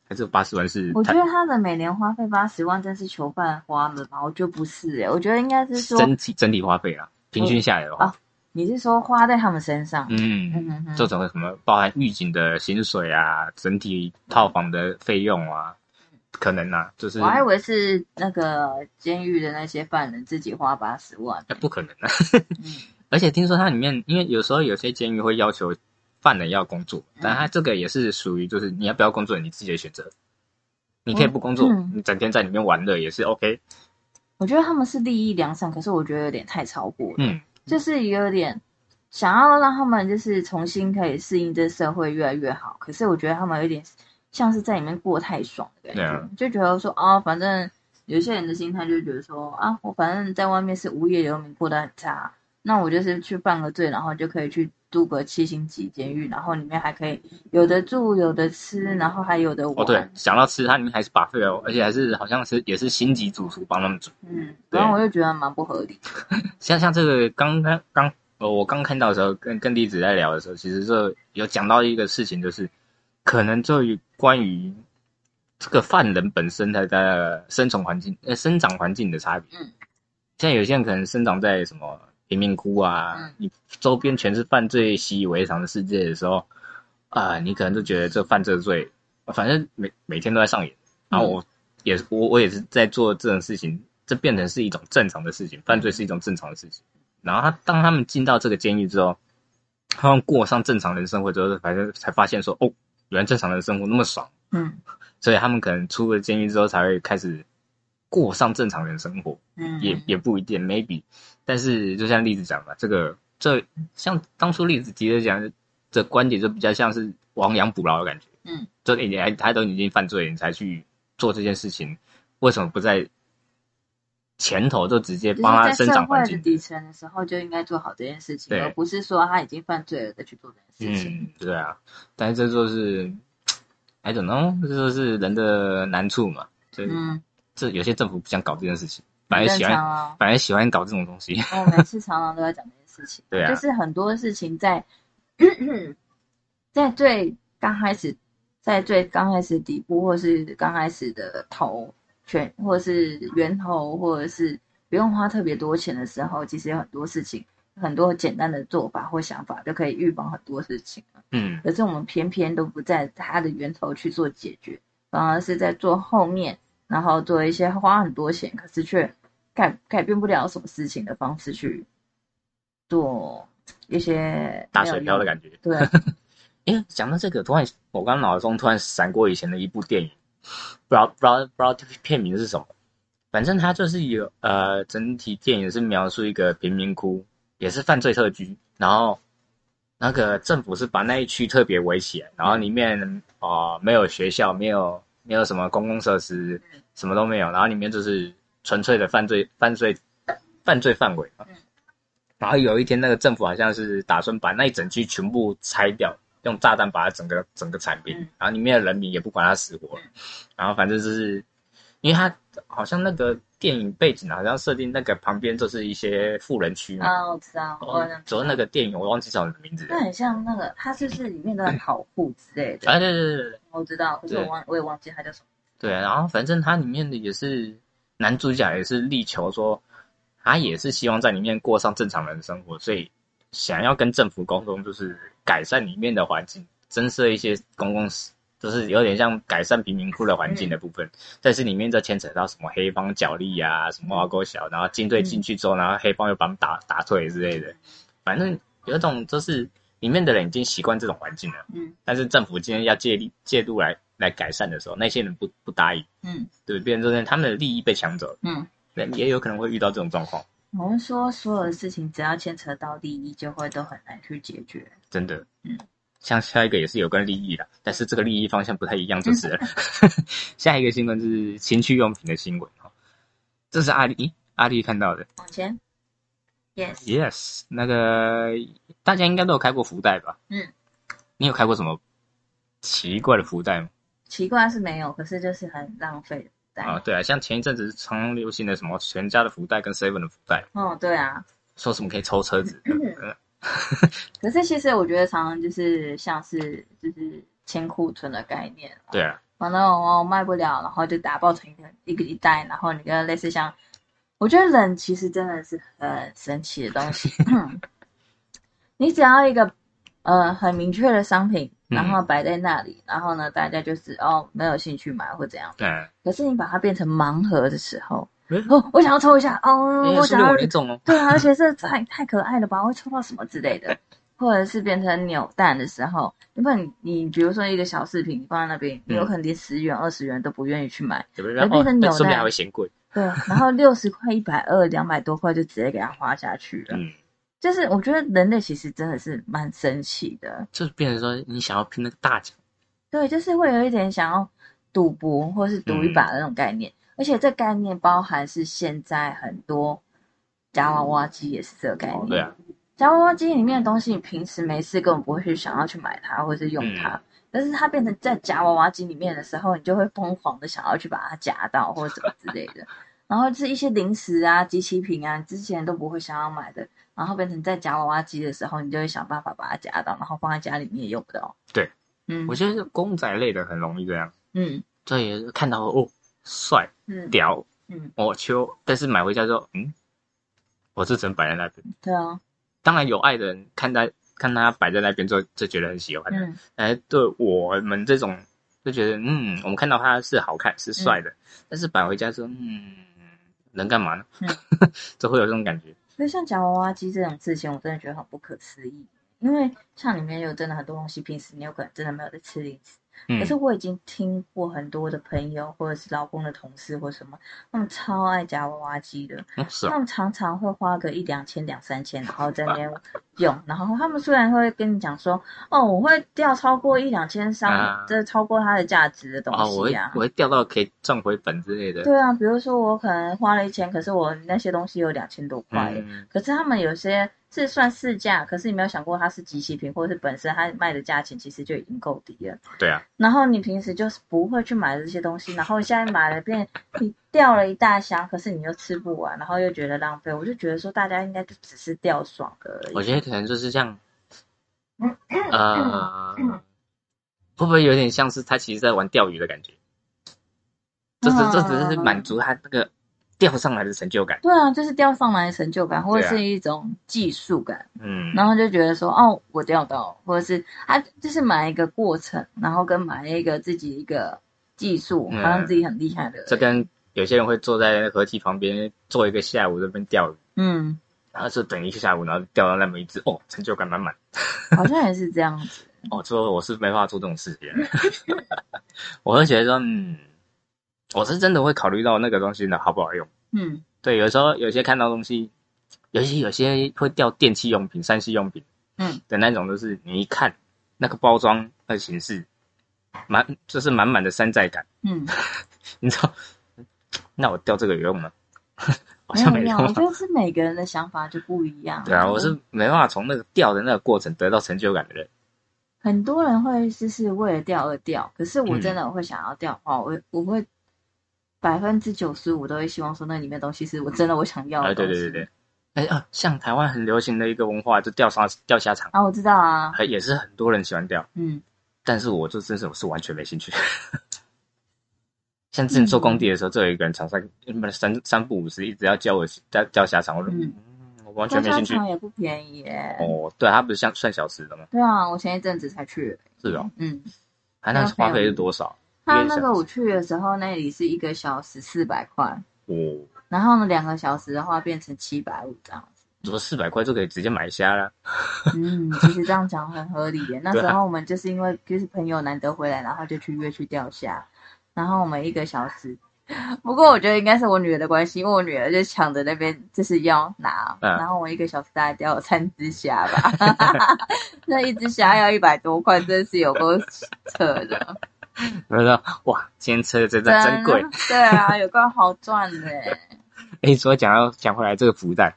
[0.08, 4.22] 还是八十万是他我觉得他的每年花费八十万，真是囚犯花的吗？
[4.24, 7.10] 我觉得不是诶、我觉得应该是说，整体整体花费啦，
[7.40, 8.16] 平均下来的话，啊
[8.54, 10.08] 你是说花在他们身上？
[10.10, 10.52] 嗯。
[10.56, 15.76] 嗯嗯嗯，这种什么包含狱警的薪水啊，整体套房的费用啊，
[16.32, 21.44] 可能啊，就是我还以为是那个监狱的那些犯人自己花八十万。
[21.50, 22.10] 哎不可能啊。
[22.60, 22.72] 嗯
[23.12, 25.74] 而且听说它里面，因为有时候有些监狱会要求
[26.22, 30.10] 犯人要工作，嗯但它这个也是属于就是你要不要工作，你自己的选择。
[31.04, 33.60] 你可以不工作，嗯你整天在里面玩乐也是 OK。
[34.38, 38.60] 我觉得他们是利益良善，可是我觉得有点太超过了，嗯，就是有点
[39.10, 42.76] 想要让他们就是重新可以适应这社会越来越好。
[42.80, 43.82] 可是我觉得他们有点
[44.32, 47.70] 像是在里面过太爽的感觉，啊就觉得说啊，反正
[48.06, 57.22] 有些人的心态就觉得说啊，我反正在外面是无业游民，过得很差，那我就是去犯个罪，然后就可以去度个七星级监狱，然后里面还可以
[57.52, 59.76] 有的住，有的吃，然后还有的玩。
[59.78, 64.10] 哦对，想到吃，它里面还是把费哦，而且还是好像是也是星级主厨帮他们煮。
[64.22, 66.00] 嗯，对然后我就觉得蛮不合理。
[66.62, 72.70] 像像这个刚刚刚呃，我刚看到的时候，跟跟弟子在聊的时候，其实就有讲到一个事情，就是
[73.24, 74.74] 可能就于关于
[75.60, 79.60] 这个犯人本身他的生存环境、呃生长环境的差别。
[79.60, 79.72] 嗯，
[80.38, 86.46] 像有些人可能生长在什么贫民窟啊，嗯你周边全是犯罪习以为常的世界的时候，
[87.10, 88.90] 啊、你可能就觉得这犯这个罪，
[89.28, 90.74] 反正每每天都在上演。
[91.08, 91.46] 然后我
[91.84, 96.84] 也我我也是在做这种事情，这变成是一种正常的事情，犯罪是一种正常的事情。
[97.22, 99.18] 然后他当他们进到这个监狱之后，
[99.90, 102.72] 他们过上正常人生活之后，反正才发现说，哦，
[103.10, 104.74] 原来正常人生活那么爽，嗯
[105.22, 107.44] 所以他们可能出了监狱之后才会开始
[108.10, 109.38] 过上正常人生活。
[109.56, 111.02] 嗯，也也不一定，maybe。
[111.46, 115.52] 但是就像例子讲的，这个这像当初例子提的讲
[115.92, 118.26] 的观点，就比较像是亡羊补牢的感觉。
[118.44, 120.84] 嗯，就你还他都已经犯罪，你才去
[121.18, 121.98] 做这件事情，
[122.40, 123.08] 为什么不在
[124.38, 126.42] 前头就直接帮他生长环境？
[126.42, 131.22] 底层的时候就应该做好这件事情，而不是说他已经犯罪了再去做这件事情。
[131.22, 131.78] 嗯，对啊。
[132.16, 133.12] 但是这就是
[134.02, 136.48] ，I don't know，这就是人的难处嘛。
[136.72, 137.22] 这、嗯，
[137.56, 140.16] 这有些政府不想搞这件事事情，反而很喜欢。
[140.18, 141.40] 反而喜欢搞这种东西。
[141.54, 144.84] 我每次常常都在讲这件事情， 对啊就是很多事情在
[146.72, 148.16] 在最刚开始，
[148.62, 151.94] 在最刚开始底部，或是刚开始的头
[152.26, 154.60] 全，或是源头，或者是
[154.90, 157.46] 不用花特别多钱的时候，其实有很多事情，
[157.82, 161.22] 很多简单的做法或想法就可以预防很多事情了。
[161.32, 166.58] 嗯，可是我们偏偏都不在它的源头去做解决，反而是在做后面，
[166.88, 169.12] 然后做一些花很多钱，可是却
[169.54, 171.84] 改改变不了什么事情的方式去
[172.88, 173.48] 做
[173.88, 175.26] 一些打水漂的。
[175.26, 175.50] 感觉。
[175.62, 175.78] 对，
[176.64, 180.10] 因为讲到这个，突然我刚脑中突然闪过以前的一部电影，
[180.88, 182.68] 不知道不知道不知道片名是什么，
[183.32, 187.26] 反正它就是有呃整体电影是描述一个贫民窟，
[187.58, 189.18] 也是犯罪特区，然后
[189.98, 193.02] 那个政府是把那一区特别围起来，然后里面
[193.40, 196.62] 啊、呃没有学校，没有没有什么公共设施，
[196.94, 198.32] 什么都没有，然后里面就是
[198.64, 199.98] 纯粹的犯罪犯罪
[200.64, 201.30] 犯罪范围。
[201.36, 201.46] 嘛。
[202.38, 208.28] 然后有一天，那个政府好像是打算把那一整区全部拆掉，用炸弹把它整个整个铲平，嗯。
[208.38, 209.98] 然后里面的人民也不管他死活，
[210.56, 211.44] 然后反正就是，
[212.02, 212.34] 因为他
[212.68, 213.36] 好像那个
[213.66, 222.92] 电影背景好像设定那个旁边就是一些富人区嘛，啊，我知道，我好像主要那个电影我忘记叫什么名字那，很像那个，它是不是里面的跑户之类的？
[222.92, 225.46] 啊对对对对对我知道，可是我忘我也忘记它叫什么。
[225.80, 227.76] 对，然后反正它里面的也是
[228.18, 229.82] 男主角也是力求说，
[230.44, 233.10] 他也是希望在里面过上正常人的生活，所以
[233.52, 241.10] 想要跟政府沟通，就是改善里面的环境，增设一些公共室，就是有点像改善贫民窟的环境的部分。
[241.42, 247.74] 但是里面就牵扯到什么黑帮角力啊，什么挖沟小，然后军队进去之后，然后黑帮又把他们打打退之类的，
[248.24, 251.66] 反正有一种就是里面的人已经习惯这种环境了。
[251.74, 260.44] 嗯但是政府今天要借力借度来来改善的时候，那些人不不答应，嗯对，变成就是他们的利益被抢走了，嗯，那也有可能会遇到这种状况，
[260.78, 264.86] 我们说所有的事情只要牵扯到利益，就会都很难去解决。
[265.10, 265.46] 真的。
[265.64, 265.78] 嗯，
[266.26, 269.60] 像下一个也是有关利益的，但是这个利益方向不太一样，就是了。
[270.58, 272.92] 下一个新闻是情趣用品的新闻哈，
[273.70, 275.80] 这是阿丽阿丽看到的往前
[276.74, 278.54] ，yes，，yes，那个
[279.04, 280.36] 大家应该都有开过福袋吧？
[280.50, 280.68] 嗯，
[281.38, 282.02] 你有开过什么
[282.82, 283.90] 奇怪的福袋吗？
[284.28, 286.84] 奇怪是没有，可是就是很浪费的袋。
[286.86, 291.46] 啊，对啊，像前一阵子常流行的什么全家的福袋跟 seven 的福袋，哦，对啊，
[291.76, 292.82] 说什么可以抽车子，
[293.22, 293.32] 呃
[294.42, 298.92] 可是其实我觉得常常就是像是就是清库存的概念。
[299.12, 303.74] 对啊，反正我卖不了，然后就打包成一个一个一袋，然后你跟类似像，
[304.38, 307.30] 我觉得冷其实真的是很神奇的东西。
[308.98, 309.72] 你只要一个
[310.24, 315.74] 呃很明确的商品，嗯然后摆在那里，然后呢大家就是哦没有兴趣买或怎样。
[315.78, 315.88] 对，
[316.24, 318.35] 可是你把它变成盲盒的时候，诶
[318.70, 323.98] 哦，我想要抽一下，哦，我想要我没中哦，对啊，而且这太太可爱了吧，会抽到什么之类的，
[324.38, 331.54] 或者是变成扭蛋的时候，要不然你你比如说一个小饰品，你放在那边，你有可能连十元、二十元都不愿意去买，对？
[331.54, 336.98] 然后变成扭蛋说不定还会嫌贵，对，然后六十块、一百二、两百多块就直接给它花下去了。
[336.98, 337.12] 嗯，
[337.60, 342.56] 就是我觉得人类其实真的是蛮神奇的，就是变成说你想要拼那个大奖，
[343.10, 344.48] 对，就是会有一点想要
[344.94, 350.02] 赌博或是赌一把的那种概念，而且这概念包含是现在很多
[350.74, 352.20] 夹娃娃机也是这个概念。
[352.20, 352.56] 哦，对啊，
[352.96, 362.86] 夹娃娃机里面的东西，你平时没事根本不会去想要去买它或是用它，嗯但是它变成在夹娃娃机里面的时候，你就会疯狂的想要去把它夹到或者什么之类的。
[363.28, 371.56] 然后就是一些零食啊、机器品啊，之前都不会想要买的，然后变成在夹娃娃机的时候，你就会想办法把它夹到，然后放在家里面也用不到。
[371.74, 371.90] 对，
[372.28, 376.10] 嗯我觉得公仔类的很容易这样，嗯这也看到哦
[376.46, 379.94] 帅嗯屌嗯哦秋，但是买回家之后，嗯，
[380.94, 381.86] 我是只能摆在那边。
[382.02, 382.40] 对啊，
[382.82, 388.40] 当然有爱的人看他看他摆在那边之后就觉得很喜欢，嗯哎，对我们这种
[388.84, 391.34] 就觉得嗯，我们看到他是好看是帅的，
[391.68, 392.96] 但是摆回家之后嗯，
[393.72, 394.26] 能干嘛呢？
[394.40, 394.48] 嗯
[395.18, 395.94] 就会有这种感觉。
[396.16, 399.06] 所以像夹娃娃机这种事情，我真的觉得很不可思议。
[399.40, 407.38] 因为像里面有真的很多东西，平时你有可能真的没有在吃零食，嗯可是我已经听过很多的朋友或者是老公的同事或什么，
[407.72, 412.92] 他们超爱夹娃娃机的，哦是啊，他们常常会花个一两千、两三千，然后在那边
[413.38, 413.58] 用。
[413.66, 420.12] 然后他们虽然会跟你讲说，哦，我会掉超过一两千商啊，这、超过它的价值的东哦，我会西啊。
[420.16, 422.04] 我会掉到可以赚回本之类的。
[422.04, 425.94] 对啊，比如说我可能花了一千，可是我那些东西有两千多块。
[425.96, 427.30] 嗯，可是他们有些
[427.62, 432.58] 是算市价，可是你没有想过它是机器品，或者是本身它卖的价钱其实就已经够低了。
[432.78, 436.68] 对啊，然后你平时就是不会去买这些东西，然后现在买了变
[437.00, 440.34] 你掉了一大箱，可是你又吃不完，然后又觉得浪费。
[440.34, 442.96] 我就觉得说大家应该就只是掉爽的而已。
[442.96, 443.98] 我觉得可能就是这样，
[445.52, 449.74] 呃，会不会有点像是他其实在玩钓鱼的感觉？
[451.22, 452.92] 这只这只是满足他那个
[453.38, 454.40] 钓上来的成就感。
[454.42, 464.40] 对啊，就是钓上来的成就感，或者是一种技术感，嗯，然后就觉得说哦，我钓到，或者是他就是买一个过程，然后跟买一个自己一个
[464.78, 466.46] 技术，嗯好像自己很厉害的人。
[466.48, 471.00] 这跟有些人会坐在河堤旁边坐一个下午这边钓鱼，嗯，
[471.32, 474.14] 然后就等一个下午，然后钓到那么一只，哦，成就感满满。
[474.76, 475.84] 好像也是这样子。
[476.12, 477.68] 哦，说我是没办法做这种事情，
[479.24, 480.16] 我会觉得说，嗯，
[481.14, 483.28] 我是真的会考虑到那个东西呢好不好用。
[483.52, 485.50] 嗯对，有时候有些看到东西，
[486.12, 488.64] 尤其有些会掉电器用品、三 C 用品，
[488.98, 490.56] 嗯的那种，就是你一看
[490.98, 492.46] 那个包装的形式，
[493.28, 495.26] 满就是满满的山寨感，嗯，
[496.00, 496.34] 你知道？
[497.36, 498.32] 那我掉这个有用吗？
[499.28, 499.82] 好像没有用。
[499.82, 499.88] 我。
[499.94, 502.04] 觉得是每个人的想法就不一样。
[502.06, 505.28] 对啊，我是没办法从那个掉的那个过程得到成就感的人。
[506.00, 510.64] 很多人会就是为了掉而掉，可是我嗯真的会想要掉的话，我我会
[511.66, 515.14] 百分之九十五都会希望说那里面东西是我真的我想要哎，的东西。
[515.14, 515.50] 对对对
[515.96, 521.60] 对，哎啊，像台湾很流行的一个文化，就钓沙钓虾场，啊，我知道啊，还也是很多人喜欢钓，嗯
[522.04, 523.72] 但是我就真是我是完全没兴趣。
[525.74, 527.42] 像之前做工地的时候，就有一个人常常
[527.82, 530.72] 不是三三不五时一直要教我钓钓虾场，我说嗯
[531.18, 531.96] 嗯，我完全没兴趣。
[531.96, 533.18] 场也不便宜耶。
[533.20, 534.86] 哦，对，它不是像算小时的吗？
[534.92, 536.38] 对啊，我前一阵子才去。
[536.62, 537.20] 是哦，嗯，
[537.82, 538.96] 它那花费是多少？
[539.26, 542.46] 他那个我去的时候，那里是一个小时四百块，
[542.86, 542.96] 哦，
[543.50, 546.24] 然后呢两个小时的话变成七百五这样子。
[546.44, 548.12] 怎么四百块就可以直接买虾了。
[548.76, 550.62] 嗯，其实这样讲很合理耶。
[550.64, 554.46] 那时候我们就是因为就是朋友难得回来，然后就去约去钓虾，
[554.94, 556.16] 然后我们一个小时。
[556.84, 563.52] 不过我觉得应该是我女儿的关系，因为我女儿就抢着那边就是要拿，嗯然后我一个小时大概钓了三只虾吧，
[564.68, 568.16] 那一只虾要一百多块，真是有够扯的，
[568.88, 571.02] 我说哇，今天吃的真的真贵。
[571.02, 573.20] 的对啊，有个好赚的耶。
[573.82, 575.54] 哎，所以讲到讲回来，这个福袋，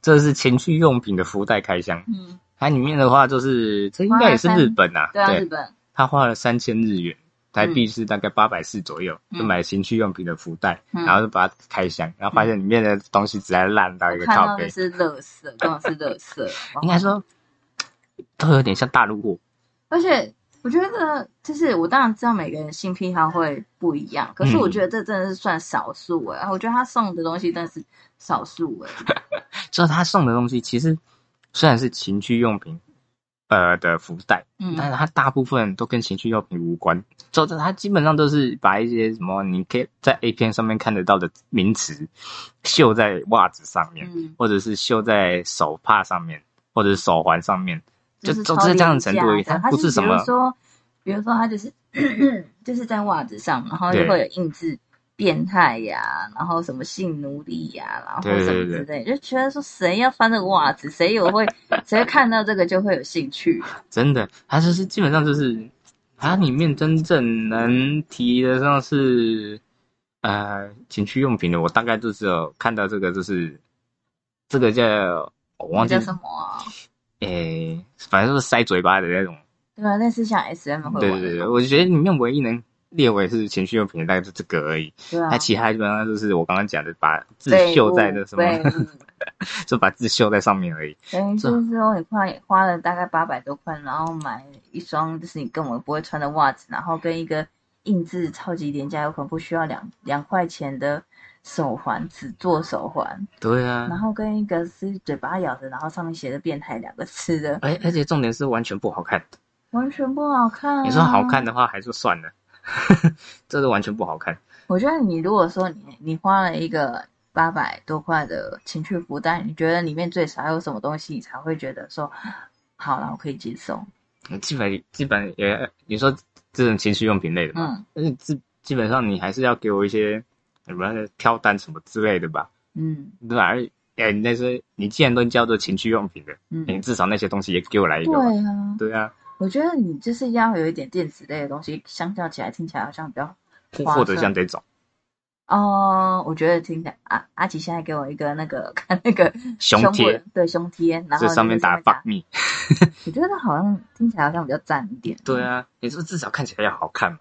[0.00, 2.02] 这是情趣用品的福袋开箱。
[2.08, 7.16] 嗯，它里面的话就是，这应该也是日本啊，对啊，日本，他花了三千日元，
[7.52, 16.82] 台币是大概八百四左右，嗯就买情趣用品的福袋，嗯然后就把它开箱，然后发现里面的东西实在烂到一个看靠背，到的是垃圾，根本是垃圾。
[16.82, 17.22] 应该说
[18.36, 19.38] 都有点像大陆货。
[19.88, 20.32] 而且
[20.62, 27.84] 我觉得，就是我当然知道每个人性癖好会不一样，可是我觉得这真的是算少数哎、我觉得他送的东西真的是
[28.18, 28.90] 少数哎、
[29.70, 30.96] 就是他送的东西，其实
[31.52, 32.80] 虽然是情趣用品，
[33.48, 37.04] 呃的福袋，嗯但是它大部分都跟情趣用品无关。
[37.32, 42.06] 就是它基本上都是把一些什么你可以在 A 片上面看得到的名词
[42.62, 46.42] 绣在袜子上面，嗯，或者是绣在手帕上面，
[46.74, 47.82] 或者是手环上面，
[48.22, 49.42] 就就是都是这样的程度而已。
[49.42, 50.56] 廉价它不是什么比如说，
[51.04, 51.72] 比如说他就是
[52.64, 54.78] 就是在袜子上，然后就会有印字。
[55.14, 61.46] 变态呀，然后什么性奴隶呀，然后什么之类，就觉得说谁要翻这个袜子，谁有会，
[61.86, 63.62] 谁看到这个就会有兴趣。
[63.88, 65.56] 真的，它就是基本上就是
[66.16, 69.60] 它里面真正能提得上是
[70.22, 73.60] 呃情趣用品的，我大概就只有看到这个，就是
[74.48, 74.82] 这个叫
[75.58, 76.64] 我忘记那叫什么啊？
[77.26, 79.36] 诶、反正就是塞嘴巴的那种。
[79.74, 88.42] 对啊，类似像 S M 会玩对对对对，我觉得里面唯一能列为是情趣用品的大概就这个而已，对啊那、，其他基本上就是我刚刚讲的，把字绣在那什么，
[89.66, 90.94] 就把字绣在上面而已。
[91.10, 97.46] 等于就是说你花花了大概八百多块，然后买一双就是你根本不会穿的袜子，然后跟一个
[97.84, 101.02] 印制超级廉价，有可能不需要两两块钱的
[101.42, 109.22] 手环，只做手环，对啊然，后跟一个是嘴巴咬着，然后上面写着“变态”两个字的，而而且重点是完全不好看。
[109.70, 110.82] 完全不好看、啊。
[110.82, 112.30] 你说好看的话，还是算了，
[113.48, 114.36] 这是完全不好看。
[114.66, 122.10] 我觉得你如果说你你花了一个八百多块的情趣福袋，你觉得里面最少有什么东西，你才会觉得说
[122.76, 123.84] 好了，我可以接受。
[124.40, 126.14] 基本基本也，你说
[126.52, 130.22] 这种情趣用品类的嘛，嗯但是基基本上你还是要给我一些
[130.72, 133.44] 什么飘单什么之类的吧，嗯对吧？
[133.44, 138.12] 而哎，那些你既然都叫做情趣用品的，嗯，你至少那些东西也给我来一个。
[138.12, 143.36] 对啊，对啊，我觉得你就是要有一点电子类的东西，相较起来听起来好像比较
[143.84, 144.62] 或或者像这种
[145.46, 152.22] 哦，我觉得听起来阿阿奇现在给我一个那个看 那个胸贴部，对胸贴，然后这上面打把 fuck me。
[153.04, 155.14] 我觉得好像听起来好像比较赞一点。
[155.22, 157.18] 对啊，你说至少看起来要好看嘛，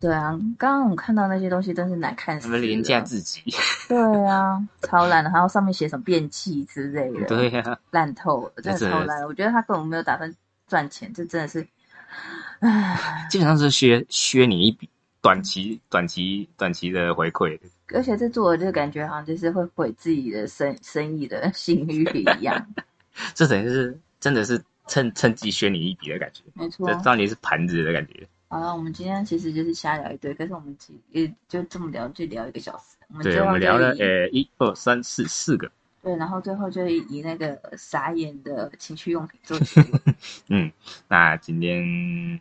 [0.00, 2.54] 对啊，刚刚我看到那些东西真是难看死了。
[2.54, 3.42] 什么廉价自己。
[3.86, 9.26] 对啊，超烂的，还有上面写什么便器之类的， 对呀、烂透了，真的超烂的。
[9.26, 10.34] 我觉得他根本没有打算
[10.66, 11.66] 赚钱，这真的是，
[12.60, 14.88] 唉， 基本上是削削你一笔
[15.20, 17.60] 短期短期短期的回馈。
[17.92, 22.04] 而且这做的就感觉好像就是会毁自己的生生意的信誉
[22.38, 22.66] 一样。
[23.34, 28.26] 这等于是真的是趁趁机削你一笔的感觉，没错这，当你是盘子的感觉。
[28.52, 32.96] 好了，我们今天其实就是瞎聊一堆，可是我们其也就这么聊，就聊一个小时。
[33.08, 35.70] 我们对，最后就我们聊了以呃一二三四四个，
[36.02, 40.14] 对，然后最后就以那个傻眼的情趣用品做结尾。
[40.50, 40.72] 嗯，
[41.06, 42.40] 那今天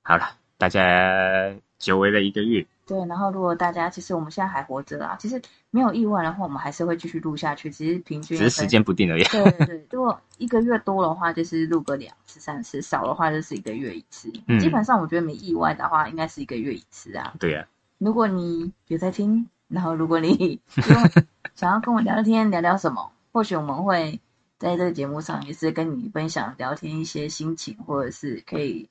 [0.00, 7.70] 好了，大家久违了一个月，对，然后如果大家其实我们现在还活着啊，其实没有意外的话，我们还是会继续录下去。
[7.70, 9.24] 其实平均只是时间不定而已。
[9.24, 14.30] 对对对，如果一个月多的话，就是录个两次、三次；少的话就是一个月一次。
[14.48, 17.34] 嗯基本上我觉得没意外的话，应该是一个月一次啊。
[17.38, 17.66] 对呀、
[17.98, 20.60] 如果你有在听，然后如果你
[21.54, 24.20] 想要跟我聊聊天，聊聊什么，或许我们会
[24.58, 28.88] 在这个节目上也是跟你分享聊天一些心情，或者是可以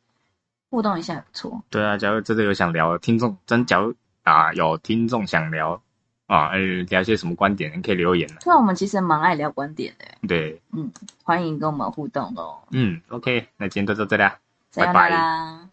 [0.74, 1.62] 互动一下，也不错。
[1.70, 3.94] 对啊，假如真的有想聊的听众，真假如
[4.24, 5.80] 啊有听众想聊
[6.26, 6.58] 啊，呃，
[6.90, 12.58] 聊些什么观点，你可以留言啊虽然我们其实蛮爱聊观点的，对，嗯欢迎跟我们互动哦。
[12.72, 14.36] 嗯，OK，那今天就到这里啦。
[14.74, 15.70] 拜拜啦。